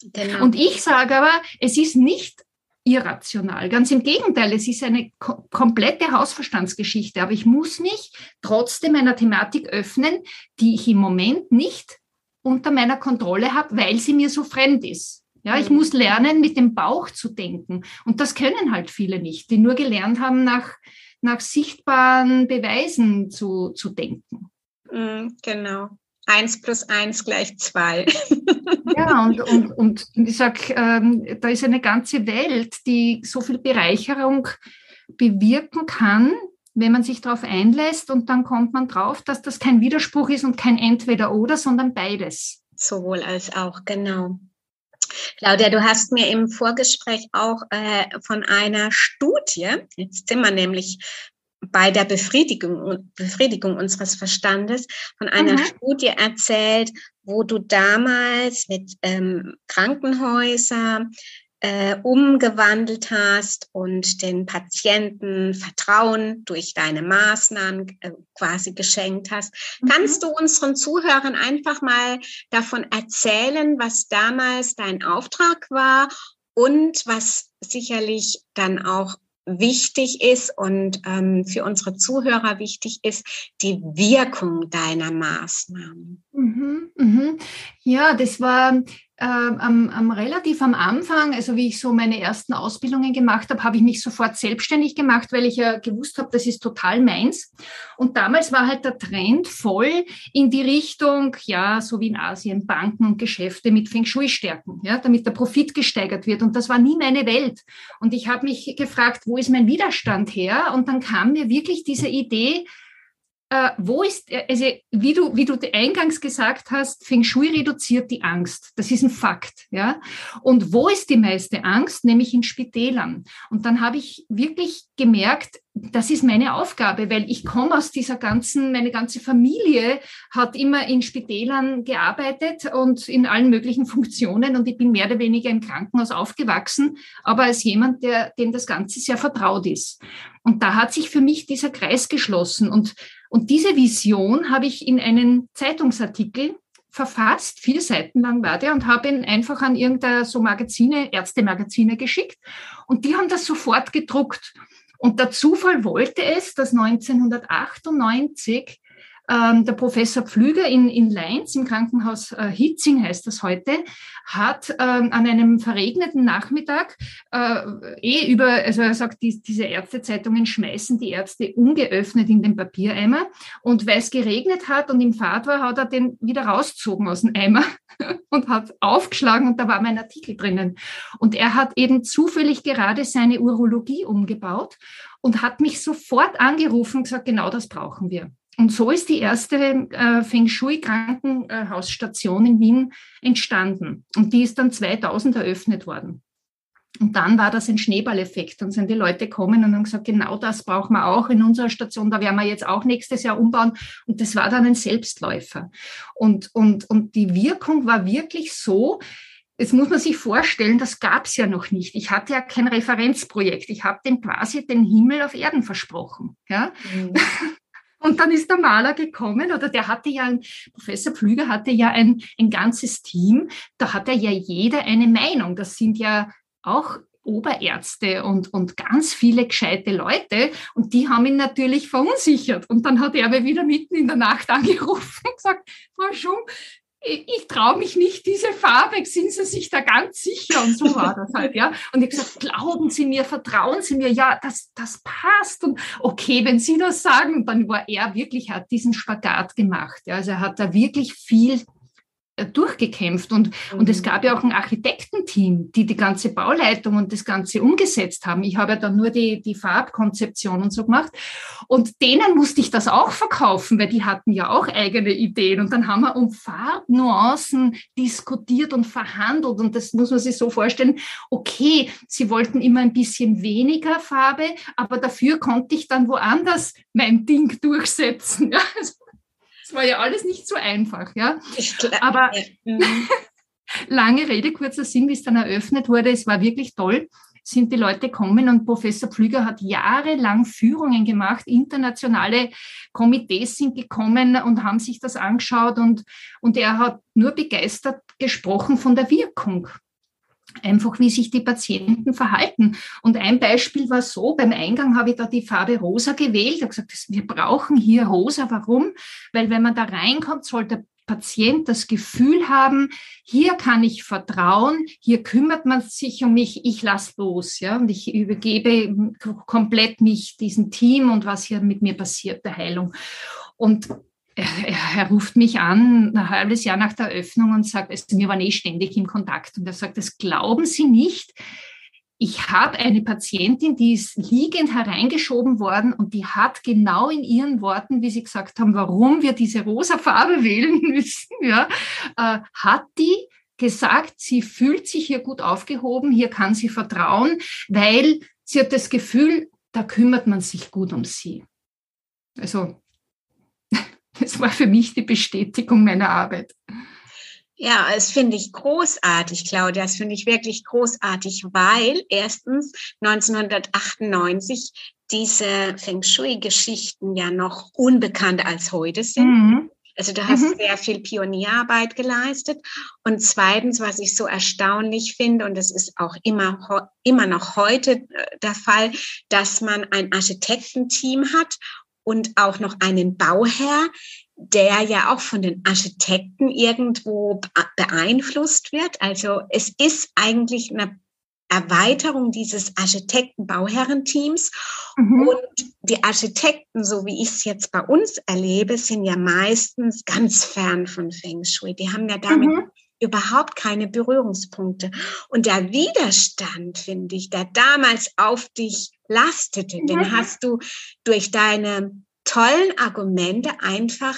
Genau. 0.00 0.44
Und 0.44 0.54
ich 0.54 0.82
sage 0.82 1.16
aber, 1.16 1.42
es 1.60 1.76
ist 1.76 1.96
nicht 1.96 2.44
irrational. 2.84 3.68
Ganz 3.68 3.90
im 3.90 4.02
Gegenteil, 4.02 4.52
es 4.52 4.66
ist 4.66 4.82
eine 4.82 5.10
ko 5.18 5.46
komplette 5.50 6.10
Hausverstandsgeschichte. 6.10 7.20
Aber 7.20 7.32
ich 7.32 7.44
muss 7.44 7.80
mich 7.80 8.12
trotzdem 8.40 8.94
einer 8.94 9.16
Thematik 9.16 9.68
öffnen, 9.68 10.22
die 10.60 10.74
ich 10.74 10.88
im 10.88 10.98
Moment 10.98 11.52
nicht 11.52 11.98
unter 12.42 12.70
meiner 12.70 12.96
Kontrolle 12.96 13.52
habe, 13.54 13.76
weil 13.76 13.98
sie 13.98 14.14
mir 14.14 14.30
so 14.30 14.44
fremd 14.44 14.84
ist. 14.84 15.24
Ja, 15.42 15.58
ich 15.58 15.70
mhm. 15.70 15.76
muss 15.76 15.92
lernen, 15.92 16.40
mit 16.40 16.56
dem 16.56 16.74
Bauch 16.74 17.10
zu 17.10 17.28
denken. 17.28 17.84
Und 18.04 18.20
das 18.20 18.34
können 18.34 18.72
halt 18.72 18.90
viele 18.90 19.20
nicht, 19.20 19.50
die 19.50 19.58
nur 19.58 19.74
gelernt 19.74 20.20
haben, 20.20 20.44
nach 20.44 20.74
nach 21.20 21.40
sichtbaren 21.40 22.48
Beweisen 22.48 23.30
zu, 23.30 23.70
zu 23.70 23.90
denken. 23.90 24.50
Mm, 24.90 25.28
genau. 25.42 25.90
Eins 26.26 26.60
plus 26.60 26.88
eins 26.88 27.24
gleich 27.24 27.58
zwei. 27.58 28.06
Ja, 28.96 29.24
und, 29.24 29.40
und, 29.40 29.70
und 29.78 30.06
ich 30.14 30.36
sage, 30.36 30.74
ähm, 30.76 31.24
da 31.40 31.48
ist 31.48 31.62
eine 31.62 31.80
ganze 31.80 32.26
Welt, 32.26 32.78
die 32.86 33.22
so 33.24 33.40
viel 33.40 33.58
Bereicherung 33.58 34.48
bewirken 35.06 35.86
kann, 35.86 36.32
wenn 36.74 36.92
man 36.92 37.02
sich 37.02 37.20
darauf 37.20 37.44
einlässt 37.44 38.10
und 38.10 38.28
dann 38.28 38.44
kommt 38.44 38.72
man 38.72 38.88
drauf, 38.88 39.22
dass 39.22 39.42
das 39.42 39.58
kein 39.58 39.80
Widerspruch 39.80 40.30
ist 40.30 40.44
und 40.44 40.56
kein 40.56 40.78
Entweder-Oder, 40.78 41.56
sondern 41.56 41.94
beides. 41.94 42.64
Sowohl 42.74 43.22
als 43.22 43.54
auch, 43.54 43.84
genau. 43.84 44.40
Claudia, 45.38 45.70
du 45.70 45.82
hast 45.82 46.12
mir 46.12 46.28
im 46.28 46.48
Vorgespräch 46.48 47.28
auch 47.32 47.62
äh, 47.70 48.04
von 48.24 48.44
einer 48.44 48.90
Studie, 48.92 49.68
jetzt 49.96 50.28
sind 50.28 50.40
wir 50.40 50.50
nämlich 50.50 50.98
bei 51.60 51.90
der 51.90 52.04
Befriedigung, 52.04 53.10
Befriedigung 53.16 53.76
unseres 53.76 54.14
Verstandes, 54.14 54.86
von 55.18 55.28
einer 55.28 55.52
mhm. 55.52 55.64
Studie 55.64 56.08
erzählt, 56.08 56.90
wo 57.24 57.42
du 57.42 57.58
damals 57.58 58.68
mit 58.68 58.92
ähm, 59.02 59.56
Krankenhäusern 59.66 61.10
äh, 61.60 61.96
umgewandelt 62.02 63.10
hast 63.10 63.68
und 63.72 64.22
den 64.22 64.46
Patienten 64.46 65.54
Vertrauen 65.54 66.44
durch 66.44 66.72
deine 66.74 67.02
Maßnahmen 67.02 67.98
äh, 68.00 68.12
quasi 68.34 68.72
geschenkt 68.72 69.30
hast. 69.30 69.52
Mhm. 69.80 69.88
Kannst 69.88 70.22
du 70.22 70.28
unseren 70.28 70.76
Zuhörern 70.76 71.34
einfach 71.34 71.82
mal 71.82 72.20
davon 72.50 72.86
erzählen, 72.90 73.78
was 73.78 74.08
damals 74.08 74.76
dein 74.76 75.02
Auftrag 75.02 75.66
war 75.70 76.08
und 76.54 77.02
was 77.06 77.50
sicherlich 77.60 78.40
dann 78.54 78.84
auch 78.84 79.16
wichtig 79.48 80.22
ist 80.22 80.52
und 80.56 81.00
ähm, 81.06 81.44
für 81.44 81.64
unsere 81.64 81.96
Zuhörer 81.96 82.58
wichtig 82.58 83.00
ist, 83.02 83.26
die 83.62 83.80
Wirkung 83.82 84.68
deiner 84.70 85.10
Maßnahmen. 85.10 86.22
Mhm, 86.32 86.90
mhm. 86.96 87.38
Ja, 87.82 88.14
das 88.14 88.40
war 88.40 88.82
ähm, 89.20 89.58
am, 89.58 89.90
am, 89.90 90.10
relativ 90.12 90.62
am 90.62 90.74
Anfang, 90.74 91.34
also 91.34 91.56
wie 91.56 91.66
ich 91.66 91.80
so 91.80 91.92
meine 91.92 92.20
ersten 92.20 92.52
Ausbildungen 92.52 93.12
gemacht 93.12 93.50
habe, 93.50 93.64
habe 93.64 93.76
ich 93.76 93.82
mich 93.82 94.00
sofort 94.00 94.36
selbstständig 94.36 94.94
gemacht, 94.94 95.32
weil 95.32 95.44
ich 95.44 95.56
ja 95.56 95.78
gewusst 95.78 96.18
habe, 96.18 96.28
das 96.30 96.46
ist 96.46 96.60
total 96.60 97.00
meins. 97.00 97.52
Und 97.96 98.16
damals 98.16 98.52
war 98.52 98.68
halt 98.68 98.84
der 98.84 98.96
Trend 98.96 99.48
voll 99.48 100.04
in 100.32 100.50
die 100.50 100.62
Richtung, 100.62 101.36
ja, 101.46 101.80
so 101.80 101.98
wie 101.98 102.08
in 102.08 102.16
Asien, 102.16 102.64
Banken 102.64 103.06
und 103.06 103.18
Geschäfte 103.18 103.72
mit 103.72 103.88
Feng 103.88 104.04
Shui 104.04 104.28
stärken, 104.28 104.80
ja, 104.84 104.98
damit 104.98 105.26
der 105.26 105.32
Profit 105.32 105.74
gesteigert 105.74 106.28
wird. 106.28 106.42
Und 106.42 106.54
das 106.54 106.68
war 106.68 106.78
nie 106.78 106.96
meine 106.96 107.26
Welt. 107.26 107.62
Und 107.98 108.14
ich 108.14 108.28
habe 108.28 108.46
mich 108.46 108.76
gefragt, 108.76 109.22
wo 109.26 109.36
ist 109.36 109.50
mein 109.50 109.66
Widerstand 109.66 110.30
her? 110.30 110.72
Und 110.74 110.86
dann 110.86 111.00
kam 111.00 111.32
mir 111.32 111.48
wirklich 111.48 111.82
diese 111.82 112.06
Idee, 112.06 112.66
äh, 113.50 113.70
wo 113.78 114.02
ist, 114.02 114.30
äh, 114.30 114.44
also 114.48 114.66
wie 114.90 115.14
du, 115.14 115.34
wie 115.34 115.44
du 115.44 115.58
eingangs 115.72 116.20
gesagt 116.20 116.70
hast, 116.70 117.06
Feng 117.06 117.24
Shui 117.24 117.48
reduziert 117.48 118.10
die 118.10 118.22
Angst. 118.22 118.72
Das 118.76 118.90
ist 118.90 119.02
ein 119.02 119.10
Fakt, 119.10 119.66
ja. 119.70 120.00
Und 120.42 120.72
wo 120.72 120.88
ist 120.88 121.08
die 121.10 121.16
meiste 121.16 121.64
Angst? 121.64 122.04
Nämlich 122.04 122.34
in 122.34 122.42
Spitälern. 122.42 123.24
Und 123.50 123.64
dann 123.64 123.80
habe 123.80 123.96
ich 123.96 124.26
wirklich 124.28 124.84
gemerkt, 124.96 125.60
das 125.92 126.10
ist 126.10 126.22
meine 126.22 126.54
Aufgabe, 126.54 127.10
weil 127.10 127.30
ich 127.30 127.44
komme 127.44 127.76
aus 127.76 127.90
dieser 127.90 128.16
ganzen, 128.16 128.72
meine 128.72 128.90
ganze 128.90 129.20
Familie 129.20 130.00
hat 130.30 130.56
immer 130.56 130.86
in 130.86 131.02
Spitälern 131.02 131.84
gearbeitet 131.84 132.72
und 132.72 133.08
in 133.08 133.26
allen 133.26 133.50
möglichen 133.50 133.86
Funktionen 133.86 134.56
und 134.56 134.68
ich 134.68 134.76
bin 134.76 134.90
mehr 134.90 135.06
oder 135.06 135.18
weniger 135.18 135.50
im 135.50 135.60
Krankenhaus 135.60 136.10
aufgewachsen, 136.10 136.98
aber 137.24 137.44
als 137.44 137.64
jemand, 137.64 138.02
der, 138.02 138.32
dem 138.38 138.52
das 138.52 138.66
Ganze 138.66 139.00
sehr 139.00 139.16
vertraut 139.16 139.66
ist. 139.66 140.00
Und 140.42 140.62
da 140.62 140.74
hat 140.74 140.92
sich 140.92 141.10
für 141.10 141.20
mich 141.20 141.46
dieser 141.46 141.70
Kreis 141.70 142.08
geschlossen 142.08 142.70
und 142.70 142.94
und 143.30 143.50
diese 143.50 143.76
Vision 143.76 144.50
habe 144.50 144.66
ich 144.66 144.88
in 144.88 144.98
einen 144.98 145.48
Zeitungsartikel 145.52 146.56
verfasst, 146.90 147.60
vier 147.60 147.80
Seiten 147.80 148.22
lang 148.22 148.42
war 148.42 148.58
der, 148.58 148.72
und 148.72 148.86
habe 148.86 149.08
ihn 149.08 149.24
einfach 149.24 149.62
an 149.62 149.76
irgendeine 149.76 150.24
so 150.24 150.40
Magazine, 150.40 151.12
Ärztemagazine 151.12 151.96
geschickt. 151.96 152.38
Und 152.86 153.04
die 153.04 153.14
haben 153.14 153.28
das 153.28 153.44
sofort 153.44 153.92
gedruckt. 153.92 154.54
Und 154.98 155.20
der 155.20 155.30
Zufall 155.30 155.84
wollte 155.84 156.24
es, 156.24 156.54
dass 156.54 156.74
1998 156.74 158.80
ähm, 159.28 159.64
der 159.64 159.72
Professor 159.72 160.22
Pflüger 160.22 160.66
in, 160.66 160.88
in 160.88 161.10
Leins 161.10 161.54
im 161.54 161.64
Krankenhaus 161.64 162.32
äh, 162.32 162.50
Hitzing 162.50 163.02
heißt 163.02 163.26
das 163.26 163.42
heute, 163.42 163.72
hat 164.24 164.70
ähm, 164.78 165.12
an 165.12 165.26
einem 165.26 165.58
verregneten 165.58 166.24
Nachmittag 166.24 166.96
äh, 167.30 167.60
eh 168.00 168.30
über, 168.30 168.46
also 168.46 168.82
er 168.82 168.94
sagt, 168.94 169.22
die, 169.22 169.40
diese 169.42 169.64
Ärztezeitungen 169.64 170.46
schmeißen 170.46 170.98
die 170.98 171.10
Ärzte 171.10 171.52
ungeöffnet 171.54 172.28
in 172.28 172.42
den 172.42 172.56
Papiereimer 172.56 173.26
und 173.62 173.86
weil 173.86 173.98
es 173.98 174.10
geregnet 174.10 174.68
hat 174.68 174.90
und 174.90 175.00
im 175.00 175.12
Fahrt 175.12 175.46
war, 175.46 175.60
hat 175.60 175.78
er 175.78 175.86
den 175.86 176.16
wieder 176.20 176.42
rausgezogen 176.42 177.08
aus 177.08 177.20
dem 177.20 177.32
Eimer 177.34 177.64
und 178.30 178.48
hat 178.48 178.74
aufgeschlagen 178.80 179.46
und 179.48 179.60
da 179.60 179.68
war 179.68 179.82
mein 179.82 179.98
Artikel 179.98 180.36
drinnen. 180.36 180.76
Und 181.18 181.34
er 181.34 181.54
hat 181.54 181.72
eben 181.76 182.02
zufällig 182.04 182.62
gerade 182.62 183.04
seine 183.04 183.40
Urologie 183.40 184.04
umgebaut 184.04 184.76
und 185.20 185.42
hat 185.42 185.60
mich 185.60 185.82
sofort 185.82 186.40
angerufen 186.40 186.98
und 186.98 187.02
gesagt, 187.04 187.26
genau 187.26 187.50
das 187.50 187.68
brauchen 187.68 188.10
wir. 188.10 188.30
Und 188.58 188.72
so 188.72 188.90
ist 188.90 189.08
die 189.08 189.20
erste 189.20 189.56
äh, 189.56 190.22
Feng 190.24 190.48
Shui 190.48 190.80
Krankenhausstation 190.80 192.44
in 192.44 192.60
Wien 192.60 192.92
entstanden. 193.22 194.04
Und 194.16 194.32
die 194.32 194.42
ist 194.42 194.58
dann 194.58 194.72
2000 194.72 195.36
eröffnet 195.36 195.86
worden. 195.86 196.22
Und 196.98 197.14
dann 197.14 197.38
war 197.38 197.52
das 197.52 197.68
ein 197.68 197.78
Schneeballeffekt. 197.78 198.60
Dann 198.60 198.72
sind 198.72 198.90
die 198.90 198.94
Leute 198.94 199.28
gekommen 199.28 199.62
und 199.62 199.74
haben 199.74 199.84
gesagt, 199.84 200.06
genau 200.06 200.36
das 200.36 200.64
brauchen 200.64 200.94
wir 200.94 201.06
auch 201.06 201.28
in 201.30 201.44
unserer 201.44 201.70
Station. 201.70 202.10
Da 202.10 202.20
werden 202.20 202.34
wir 202.34 202.46
jetzt 202.46 202.66
auch 202.66 202.84
nächstes 202.84 203.22
Jahr 203.22 203.38
umbauen. 203.38 203.74
Und 204.06 204.20
das 204.20 204.34
war 204.34 204.50
dann 204.50 204.66
ein 204.66 204.74
Selbstläufer. 204.74 205.70
Und, 206.16 206.50
und, 206.52 206.90
und 206.90 207.14
die 207.14 207.34
Wirkung 207.34 207.86
war 207.86 208.06
wirklich 208.06 208.52
so, 208.52 208.98
Jetzt 209.60 209.72
muss 209.72 209.88
man 209.88 209.98
sich 209.98 210.16
vorstellen, 210.16 210.78
das 210.78 211.00
gab 211.00 211.26
es 211.26 211.34
ja 211.34 211.48
noch 211.48 211.72
nicht. 211.72 211.96
Ich 211.96 212.12
hatte 212.12 212.32
ja 212.32 212.40
kein 212.40 212.68
Referenzprojekt. 212.68 213.68
Ich 213.70 213.82
habe 213.82 213.98
dem 214.06 214.20
quasi 214.20 214.64
den 214.64 214.84
Himmel 214.84 215.20
auf 215.20 215.34
Erden 215.34 215.64
versprochen. 215.64 216.36
Ja? 216.48 216.72
Mhm. 216.94 217.12
Und 217.98 218.20
dann 218.20 218.30
ist 218.30 218.48
der 218.48 218.58
Maler 218.58 218.94
gekommen, 218.94 219.52
oder 219.52 219.68
der 219.68 219.88
hatte 219.88 220.08
ja, 220.08 220.30
Professor 220.72 221.12
Pflüger 221.12 221.48
hatte 221.48 221.70
ja 221.70 221.90
ein, 221.90 222.22
ein 222.38 222.50
ganzes 222.50 223.02
Team, 223.02 223.48
da 223.76 223.92
hat 223.92 224.08
er 224.08 224.14
ja 224.14 224.30
jeder 224.30 224.84
eine 224.84 225.08
Meinung. 225.08 225.56
Das 225.56 225.76
sind 225.76 225.98
ja 225.98 226.30
auch 226.62 226.98
Oberärzte 227.28 228.24
und, 228.24 228.52
und 228.54 228.76
ganz 228.76 229.12
viele 229.12 229.46
gescheite 229.46 229.90
Leute 229.94 230.50
und 230.74 230.94
die 230.94 231.08
haben 231.08 231.26
ihn 231.26 231.36
natürlich 231.36 231.88
verunsichert. 231.88 232.68
Und 232.70 232.86
dann 232.86 233.00
hat 233.00 233.14
er 233.14 233.26
aber 233.26 233.44
wieder 233.44 233.64
mitten 233.64 233.96
in 233.96 234.06
der 234.06 234.16
Nacht 234.16 234.48
angerufen 234.50 235.26
und 235.26 235.36
gesagt, 235.36 235.68
Frau 235.94 236.12
Schum, 236.12 236.38
ich 237.00 237.46
traue 237.48 237.78
mich 237.78 237.96
nicht, 237.96 238.26
diese 238.26 238.52
Farbe, 238.52 239.04
sind 239.04 239.32
Sie 239.32 239.44
sich 239.44 239.70
da 239.70 239.80
ganz 239.80 240.20
sicher? 240.20 240.62
Und 240.62 240.76
so 240.76 240.94
war 240.94 241.14
das 241.14 241.32
halt, 241.32 241.54
ja. 241.54 241.72
Und 241.92 242.02
ich 242.02 242.10
gesagt, 242.10 242.40
glauben 242.40 242.90
Sie 242.90 243.06
mir, 243.06 243.24
vertrauen 243.24 243.82
Sie 243.82 243.96
mir, 243.96 244.10
ja, 244.10 244.38
das, 244.42 244.72
das 244.74 245.00
passt. 245.04 245.62
Und 245.64 245.80
okay, 246.00 246.44
wenn 246.44 246.58
Sie 246.58 246.76
das 246.76 247.02
sagen, 247.02 247.46
dann 247.46 247.68
war 247.68 247.88
er 247.88 248.14
wirklich, 248.14 248.50
hat 248.50 248.70
diesen 248.70 248.94
Spagat 248.94 249.54
gemacht. 249.54 250.02
Ja. 250.06 250.16
Also 250.16 250.32
er 250.32 250.40
hat 250.40 250.58
da 250.58 250.72
wirklich 250.72 251.14
viel 251.14 251.54
äh, 251.54 251.64
durchgekämpft 252.46 253.32
und, 253.32 253.48
mhm. 253.72 253.78
und 253.80 253.88
es 253.88 253.98
mhm. 253.98 254.02
gab 254.04 254.24
ja 254.24 254.36
auch 254.36 254.42
ein 254.42 254.52
Architektenteam, 254.52 255.72
die 255.72 255.86
die 255.86 255.96
ganze 255.96 256.32
Bauleitung 256.34 256.96
und 256.96 257.12
das 257.12 257.24
Ganze 257.24 257.62
umgesetzt 257.62 258.26
haben. 258.26 258.42
Ich 258.42 258.56
habe 258.56 258.72
ja 258.72 258.78
dann 258.78 258.96
nur 258.96 259.10
die, 259.10 259.40
die 259.40 259.54
Farbkonzeption 259.54 260.62
und 260.62 260.72
so 260.72 260.84
gemacht 260.84 261.12
und 261.66 262.00
denen 262.02 262.34
musste 262.34 262.60
ich 262.60 262.70
das 262.70 262.88
auch 262.88 263.10
verkaufen, 263.10 263.78
weil 263.78 263.88
die 263.88 264.04
hatten 264.04 264.32
ja 264.32 264.50
auch 264.50 264.68
eigene 264.68 265.12
Ideen 265.12 265.60
und 265.60 265.72
dann 265.72 265.86
haben 265.86 266.02
wir 266.02 266.16
um 266.16 266.30
Farbnuancen 266.30 267.76
diskutiert 267.96 268.72
und 268.72 268.84
verhandelt 268.84 269.58
und 269.60 269.74
das 269.74 269.92
muss 269.92 270.10
man 270.10 270.18
sich 270.18 270.36
so 270.36 270.50
vorstellen, 270.50 270.98
okay, 271.30 271.90
sie 272.06 272.30
wollten 272.30 272.60
immer 272.60 272.80
ein 272.80 272.92
bisschen 272.92 273.42
weniger 273.42 274.00
Farbe, 274.00 274.44
aber 274.76 274.98
dafür 274.98 275.38
konnte 275.38 275.74
ich 275.74 275.88
dann 275.88 276.08
woanders 276.08 276.74
mein 276.92 277.26
Ding 277.26 277.58
durchsetzen. 277.60 278.52
Ja, 278.58 278.60
also 278.78 278.94
es 279.68 279.74
war 279.74 279.84
ja 279.84 279.98
alles 279.98 280.24
nicht 280.24 280.48
so 280.48 280.54
einfach, 280.54 281.14
ja. 281.14 281.38
Aber 282.00 282.30
mhm. 282.64 283.08
lange 283.88 284.28
Rede, 284.28 284.52
kurzer 284.52 284.84
Sinn, 284.84 285.08
wie 285.08 285.12
es 285.12 285.22
dann 285.22 285.36
eröffnet 285.36 285.88
wurde, 285.88 286.10
es 286.10 286.26
war 286.26 286.40
wirklich 286.40 286.74
toll 286.74 287.08
sind 287.48 287.72
die 287.72 287.76
Leute 287.76 288.10
kommen 288.10 288.48
und 288.50 288.66
Professor 288.66 289.08
Pflüger 289.08 289.46
hat 289.46 289.62
jahrelang 289.62 290.44
Führungen 290.44 291.06
gemacht. 291.06 291.44
Internationale 291.46 292.50
Komitees 292.92 293.56
sind 293.56 293.74
gekommen 293.74 294.36
und 294.36 294.62
haben 294.62 294.78
sich 294.78 295.00
das 295.00 295.16
angeschaut 295.16 295.78
und, 295.78 296.04
und 296.42 296.58
er 296.58 296.78
hat 296.78 297.00
nur 297.14 297.30
begeistert 297.30 298.02
gesprochen 298.18 298.76
von 298.76 298.94
der 298.94 299.10
Wirkung 299.10 299.68
einfach 300.62 300.98
wie 300.98 301.10
sich 301.10 301.30
die 301.30 301.40
Patienten 301.40 302.14
verhalten. 302.14 302.76
Und 303.02 303.16
ein 303.16 303.40
Beispiel 303.40 303.88
war 303.90 304.02
so, 304.02 304.34
beim 304.34 304.52
Eingang 304.52 304.96
habe 304.96 305.10
ich 305.10 305.16
da 305.16 305.26
die 305.26 305.42
Farbe 305.42 305.78
rosa 305.78 306.12
gewählt. 306.12 306.56
Ich 306.56 306.62
habe 306.62 306.70
gesagt, 306.70 306.92
wir 307.08 307.26
brauchen 307.26 307.76
hier 307.76 308.06
rosa. 308.06 308.50
Warum? 308.50 308.92
Weil 309.32 309.50
wenn 309.50 309.62
man 309.62 309.74
da 309.74 309.84
reinkommt, 309.84 310.44
soll 310.44 310.64
der 310.64 310.84
Patient 311.08 311.68
das 311.68 311.88
Gefühl 311.88 312.48
haben, 312.48 312.90
hier 313.24 313.54
kann 313.54 313.82
ich 313.82 314.04
vertrauen, 314.04 314.84
hier 315.00 315.24
kümmert 315.24 315.66
man 315.66 315.80
sich 315.80 316.22
um 316.22 316.34
mich, 316.34 316.64
ich 316.64 316.82
lasse 316.82 317.14
los, 317.16 317.58
ja, 317.58 317.76
und 317.76 317.90
ich 317.90 318.14
übergebe 318.14 319.14
komplett 319.46 320.00
mich 320.00 320.36
diesem 320.36 320.70
Team 320.70 321.10
und 321.10 321.24
was 321.24 321.44
hier 321.44 321.60
mit 321.60 321.82
mir 321.82 321.94
passiert, 321.94 322.44
der 322.44 322.56
Heilung. 322.56 322.92
Und 323.56 323.88
er, 324.38 324.96
er, 324.96 325.08
ruft 325.08 325.36
mich 325.36 325.58
an, 325.58 326.16
ein 326.16 326.30
halbes 326.30 326.64
Jahr 326.64 326.76
nach 326.76 326.92
der 326.92 327.08
Öffnung 327.08 327.52
und 327.52 327.66
sagt, 327.66 327.90
also 327.90 328.16
wir 328.16 328.28
waren 328.28 328.40
eh 328.40 328.52
ständig 328.52 328.96
im 328.96 329.06
Kontakt. 329.06 329.58
Und 329.58 329.66
er 329.66 329.72
sagt, 329.72 329.96
das 329.96 330.16
glauben 330.16 330.64
Sie 330.64 330.84
nicht. 330.84 331.34
Ich 332.18 332.48
habe 332.48 332.78
eine 332.78 333.02
Patientin, 333.02 333.76
die 333.76 333.94
ist 333.94 334.16
liegend 334.16 334.74
hereingeschoben 334.74 335.60
worden 335.60 335.92
und 335.92 336.14
die 336.14 336.24
hat 336.24 336.62
genau 336.62 337.10
in 337.10 337.22
ihren 337.22 337.60
Worten, 337.60 338.02
wie 338.02 338.10
Sie 338.10 338.22
gesagt 338.22 338.58
haben, 338.58 338.74
warum 338.74 339.22
wir 339.22 339.32
diese 339.32 339.62
rosa 339.62 339.98
Farbe 339.98 340.42
wählen 340.44 340.80
müssen, 340.82 341.34
ja, 341.42 341.68
äh, 342.16 342.38
hat 342.54 342.84
die 342.96 343.14
gesagt, 343.56 344.14
sie 344.18 344.40
fühlt 344.40 344.86
sich 344.86 345.06
hier 345.06 345.18
gut 345.18 345.40
aufgehoben, 345.40 346.12
hier 346.12 346.30
kann 346.30 346.54
sie 346.54 346.68
vertrauen, 346.68 347.40
weil 347.68 348.20
sie 348.44 348.60
hat 348.60 348.72
das 348.72 348.88
Gefühl, 348.88 349.50
da 349.72 349.82
kümmert 349.82 350.28
man 350.28 350.40
sich 350.40 350.70
gut 350.70 350.92
um 350.92 351.04
sie. 351.04 351.44
Also 352.38 352.80
das 354.20 354.40
war 354.40 354.50
für 354.50 354.66
mich 354.66 354.94
die 354.94 355.02
Bestätigung 355.02 355.84
meiner 355.84 356.08
Arbeit. 356.08 356.54
Ja, 357.60 357.88
das 357.92 358.12
finde 358.12 358.36
ich 358.36 358.52
großartig, 358.52 359.48
Claudia. 359.48 359.82
Das 359.82 359.96
finde 359.96 360.14
ich 360.14 360.26
wirklich 360.26 360.64
großartig, 360.64 361.44
weil 361.52 362.04
erstens 362.08 362.72
1998 363.00 364.94
diese 365.10 365.76
Feng 365.76 366.04
Shui-Geschichten 366.04 367.16
ja 367.16 367.32
noch 367.32 367.70
unbekannt 367.72 368.46
als 368.46 368.70
heute 368.70 369.02
sind. 369.02 369.26
Mhm. 369.26 369.70
Also 369.96 370.12
du 370.12 370.28
hast 370.28 370.42
mhm. 370.42 370.54
sehr 370.56 370.78
viel 370.78 371.00
Pionierarbeit 371.00 371.96
geleistet. 371.96 372.64
Und 373.02 373.20
zweitens, 373.20 373.80
was 373.80 373.98
ich 373.98 374.14
so 374.14 374.26
erstaunlich 374.26 375.16
finde, 375.16 375.44
und 375.44 375.56
das 375.56 375.72
ist 375.72 375.94
auch 375.96 376.14
immer, 376.22 376.92
immer 377.02 377.26
noch 377.26 377.56
heute 377.56 378.06
äh, 378.10 378.38
der 378.40 378.54
Fall, 378.54 378.92
dass 379.28 379.60
man 379.60 379.84
ein 379.90 380.12
Architektenteam 380.12 381.32
hat 381.32 381.56
und 382.08 382.30
auch 382.36 382.58
noch 382.58 382.76
einen 382.80 383.18
Bauherr, 383.18 383.88
der 384.34 384.80
ja 384.80 385.12
auch 385.12 385.20
von 385.20 385.42
den 385.42 385.62
Architekten 385.66 386.48
irgendwo 386.48 387.38
beeinflusst 387.76 388.72
wird. 388.72 389.02
Also 389.02 389.42
es 389.50 389.74
ist 389.76 390.10
eigentlich 390.14 390.70
eine 390.72 390.98
Erweiterung 391.50 392.30
dieses 392.30 392.74
Architekten-Bauherrenteams. 392.78 394.50
Mhm. 394.96 395.28
Und 395.28 395.72
die 395.82 396.02
Architekten, 396.02 396.82
so 396.82 397.04
wie 397.04 397.22
ich 397.22 397.28
es 397.28 397.44
jetzt 397.44 397.72
bei 397.72 397.82
uns 397.82 398.16
erlebe, 398.24 398.78
sind 398.78 399.04
ja 399.04 399.18
meistens 399.18 400.06
ganz 400.06 400.46
fern 400.46 400.86
von 400.86 401.12
Feng 401.12 401.44
Shui. 401.44 401.74
Die 401.74 401.92
haben 401.92 402.08
ja 402.08 402.16
damit 402.16 402.48
mhm. 402.48 402.70
überhaupt 403.00 403.54
keine 403.54 403.86
Berührungspunkte. 403.86 404.90
Und 405.28 405.44
der 405.44 405.72
Widerstand, 405.72 406.78
finde 406.78 407.16
ich, 407.16 407.28
der 407.28 407.44
damals 407.52 408.12
auf 408.16 408.48
dich 408.48 408.92
lastete, 409.08 409.78
mhm. 409.78 409.86
den 409.86 410.16
hast 410.16 410.44
du 410.44 410.58
durch 411.04 411.30
deine 411.30 411.90
tollen 412.24 412.78
Argumente 412.78 413.60
einfach 413.60 414.16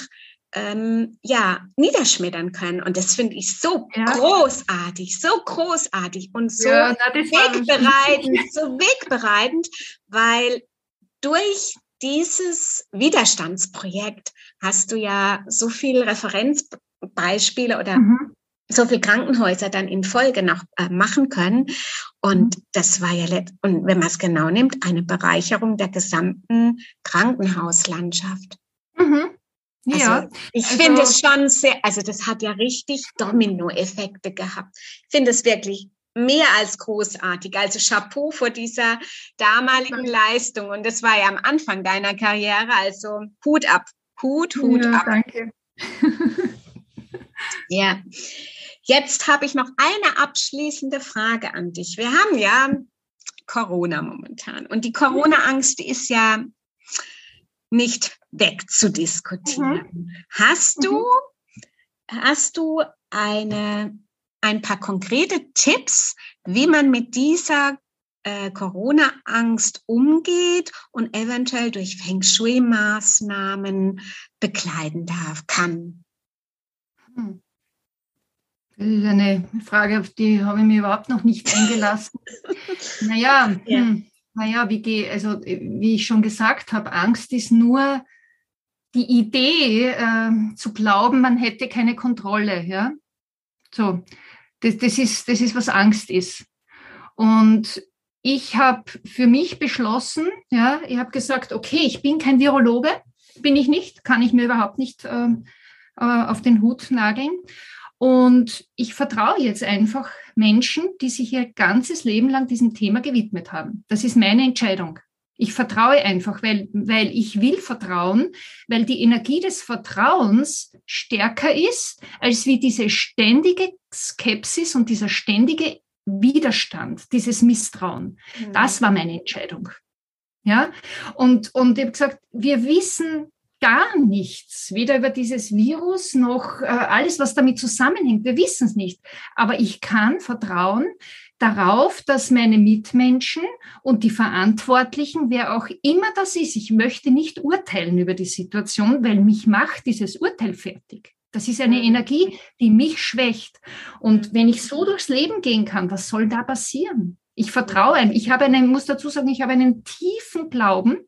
ähm, 0.53 1.19
ja, 1.23 1.61
niederschmettern 1.77 2.53
können. 2.53 2.83
Und 2.83 2.97
das 2.97 3.15
finde 3.15 3.37
ich 3.37 3.59
so 3.59 3.89
ja. 3.95 4.05
großartig, 4.05 5.21
so 5.21 5.29
großartig 5.45 6.31
und 6.33 6.53
so 6.53 6.69
ja, 6.69 6.91
wegbereitend, 6.91 8.41
so 8.53 8.61
wegbereitend, 8.79 9.69
weil 10.09 10.63
durch 11.21 11.77
dieses 12.03 12.89
Widerstandsprojekt 12.93 14.33
hast 14.61 14.91
du 14.91 14.97
ja 14.97 15.45
so 15.47 15.69
viele 15.69 16.07
Referenzbeispiele 16.07 17.79
oder 17.79 17.99
mhm 17.99 18.35
so 18.71 18.87
viele 18.87 19.01
Krankenhäuser 19.01 19.69
dann 19.69 19.89
in 19.89 20.05
Folge 20.05 20.43
noch 20.43 20.63
äh, 20.77 20.89
machen 20.89 21.29
können. 21.29 21.67
Und 22.21 22.57
mhm. 22.57 22.63
das 22.73 23.01
war 23.01 23.13
ja, 23.13 23.27
und 23.63 23.87
wenn 23.87 23.99
man 23.99 24.09
es 24.09 24.19
genau 24.19 24.51
nimmt, 24.51 24.85
eine 24.85 25.03
Bereicherung 25.03 25.77
der 25.77 25.89
gesamten 25.89 26.79
Krankenhauslandschaft. 27.03 28.57
Mhm. 28.97 29.31
Ja, 29.87 30.21
also, 30.21 30.29
ich 30.53 30.67
also, 30.67 30.83
finde 30.83 31.03
es 31.03 31.21
schon 31.21 31.49
sehr, 31.49 31.77
also 31.83 32.03
das 32.03 32.27
hat 32.27 32.43
ja 32.43 32.53
richtig 32.53 33.05
Dominoeffekte 33.17 34.33
gehabt. 34.33 34.77
Ich 34.77 35.07
finde 35.11 35.31
es 35.31 35.45
wirklich 35.45 35.89
mehr 36.15 36.47
als 36.59 36.79
großartig. 36.79 37.57
Also 37.57 37.79
Chapeau 37.79 38.31
vor 38.31 38.51
dieser 38.51 38.99
damaligen 39.37 40.05
Leistung. 40.05 40.69
Und 40.69 40.85
das 40.85 41.03
war 41.03 41.19
ja 41.19 41.29
am 41.29 41.39
Anfang 41.39 41.83
deiner 41.83 42.15
Karriere, 42.15 42.71
also 42.79 43.21
Hut 43.45 43.69
ab. 43.73 43.87
Hut, 44.23 44.57
Hut 44.57 44.85
ja, 44.85 44.93
ab. 44.93 45.07
Danke. 45.07 45.53
ja. 47.69 48.03
Jetzt 48.83 49.29
habe 49.29 49.45
ich 49.45 49.55
noch 49.55 49.69
eine 49.77 50.19
abschließende 50.19 51.01
Frage 51.01 51.55
an 51.55 51.73
dich. 51.73 51.97
Wir 51.97 52.11
haben 52.11 52.39
ja 52.39 52.71
Corona 53.47 54.01
momentan 54.03 54.67
und 54.67 54.85
die 54.85 54.93
Corona-Angst, 54.93 55.81
ist 55.81 56.09
ja 56.09 56.45
nicht 57.71 58.19
wegzudiskutieren. 58.31 59.89
Mhm. 59.93 60.11
Hast 60.31 60.85
du, 60.85 61.01
mhm. 61.01 62.21
hast 62.23 62.57
du 62.57 62.83
eine, 63.11 63.99
ein 64.41 64.63
paar 64.63 64.79
konkrete 64.79 65.53
Tipps, 65.53 66.17
wie 66.45 66.67
man 66.67 66.91
mit 66.91 67.15
dieser 67.15 67.79
äh, 68.23 68.51
Corona-Angst 68.51 69.83
umgeht 69.87 70.73
und 70.91 71.17
eventuell 71.17 71.71
durch 71.71 71.97
Feng 71.97 72.23
Shui-Maßnahmen 72.23 74.01
bekleiden 74.41 75.07
darf, 75.07 75.47
kann? 75.47 76.05
Hm. 77.17 77.43
Das 78.77 78.89
ist 78.89 79.05
eine 79.05 79.47
Frage, 79.63 80.01
auf 80.01 80.09
die 80.11 80.43
habe 80.43 80.61
ich 80.61 80.65
mir 80.65 80.79
überhaupt 80.79 81.11
noch 81.11 81.23
nicht 81.23 81.55
eingelassen. 81.55 82.19
naja, 83.03 83.55
ja. 83.67 83.79
hm, 83.79 84.07
naja, 84.33 84.71
wie, 84.71 85.09
also, 85.09 85.41
wie 85.43 85.97
ich 85.97 86.07
schon 86.07 86.23
gesagt 86.23 86.73
habe, 86.73 86.93
Angst 86.93 87.33
ist 87.33 87.53
nur 87.53 88.03
die 88.95 89.05
Idee 89.05 89.89
äh, 89.89 90.31
zu 90.57 90.73
glauben, 90.73 91.21
man 91.21 91.37
hätte 91.37 91.69
keine 91.69 91.95
Kontrolle. 91.95 92.65
Ja? 92.65 92.93
So, 93.73 94.03
das, 94.61 94.79
das, 94.79 94.99
ist, 94.99 95.29
das 95.29 95.41
ist, 95.41 95.55
was 95.55 95.69
Angst 95.69 96.11
ist. 96.11 96.47
Und 97.17 97.83
ich 98.23 98.57
habe 98.57 98.85
für 99.05 99.27
mich 99.27 99.59
beschlossen, 99.59 100.29
ja, 100.51 100.81
ich 100.87 100.99
habe 100.99 101.11
gesagt, 101.11 101.53
okay, 101.53 101.81
ich 101.85 102.03
bin 102.03 102.19
kein 102.19 102.39
Virologe, 102.39 102.89
bin 103.41 103.57
ich 103.57 103.69
nicht, 103.69 104.05
kann 104.05 104.23
ich 104.23 104.33
mir 104.33 104.45
überhaupt 104.45 104.79
nicht 104.79 105.05
äh, 105.05 105.29
äh 105.97 106.05
auf 106.05 106.43
den 106.43 106.63
Hut 106.63 106.91
nageln. 106.91 107.31
Und 107.99 108.65
ich 108.77 108.95
vertraue 108.95 109.43
jetzt 109.43 109.63
einfach 109.63 110.11
Menschen, 110.35 110.89
die 111.03 111.11
sich 111.11 111.35
ihr 111.35 111.53
ganzes 111.53 112.05
Leben 112.05 112.31
lang 112.31 112.47
diesem 112.47 112.73
Thema 112.73 113.01
gewidmet 113.01 113.53
haben. 113.53 113.85
Das 113.89 114.05
ist 114.05 114.17
meine 114.17 114.43
Entscheidung. 114.43 114.99
Ich 115.37 115.53
vertraue 115.53 116.03
einfach, 116.03 116.43
weil, 116.43 116.69
weil 116.73 117.09
ich 117.09 117.41
will 117.41 117.59
vertrauen, 117.59 118.33
weil 118.69 118.85
die 118.85 119.03
Energie 119.03 119.41
des 119.41 119.63
Vertrauens 119.63 120.73
stärker 120.87 121.55
ist 121.55 122.03
als 122.21 122.47
wie 122.47 122.59
diese 122.59 122.89
ständige 122.89 123.71
Skepsis 123.93 124.75
und 124.75 124.89
dieser 124.89 125.09
ständige 125.09 125.81
Widerstand, 126.07 127.13
dieses 127.13 127.43
Misstrauen. 127.43 128.19
Mhm. 128.39 128.53
Das 128.53 128.81
war 128.81 128.91
meine 128.91 129.19
Entscheidung. 129.19 129.69
Ja, 130.43 130.73
und, 131.17 131.55
und 131.55 131.77
ich 131.77 131.85
habe 131.85 131.93
gesagt, 131.93 132.19
wir 132.33 132.65
wissen 132.65 133.31
gar 133.61 133.99
nichts, 133.99 134.73
weder 134.75 134.97
über 134.97 135.11
dieses 135.11 135.55
Virus 135.55 136.15
noch 136.15 136.63
äh, 136.63 136.67
alles, 136.67 137.19
was 137.19 137.35
damit 137.35 137.59
zusammenhängt. 137.59 138.25
Wir 138.25 138.37
wissen 138.37 138.67
es 138.67 138.77
nicht. 138.77 139.01
Aber 139.37 139.61
ich 139.61 139.81
kann 139.81 140.21
vertrauen 140.21 140.87
darauf, 141.39 142.03
dass 142.03 142.31
meine 142.31 142.59
Mitmenschen 142.59 143.43
und 143.83 144.05
die 144.05 144.11
Verantwortlichen, 144.11 145.31
wer 145.31 145.57
auch 145.57 145.69
immer 145.83 146.07
das 146.15 146.37
ist, 146.37 146.57
ich 146.57 146.71
möchte 146.71 147.11
nicht 147.11 147.43
urteilen 147.43 147.99
über 147.99 148.15
die 148.15 148.27
Situation, 148.27 149.03
weil 149.03 149.21
mich 149.21 149.47
macht 149.47 149.87
dieses 149.87 150.17
Urteil 150.17 150.55
fertig. 150.55 151.15
Das 151.33 151.49
ist 151.49 151.61
eine 151.61 151.83
Energie, 151.83 152.39
die 152.61 152.71
mich 152.71 153.01
schwächt. 153.01 153.61
Und 154.01 154.35
wenn 154.35 154.49
ich 154.49 154.63
so 154.63 154.85
durchs 154.85 155.09
Leben 155.09 155.43
gehen 155.43 155.65
kann, 155.65 155.91
was 155.91 156.09
soll 156.09 156.29
da 156.29 156.43
passieren? 156.43 157.19
Ich 157.35 157.53
vertraue, 157.53 158.13
ich 158.13 158.31
habe 158.31 158.45
einen, 158.45 158.67
muss 158.67 158.85
dazu 158.85 159.09
sagen, 159.09 159.29
ich 159.29 159.41
habe 159.41 159.53
einen 159.53 159.85
tiefen 159.85 160.51
Glauben 160.51 160.99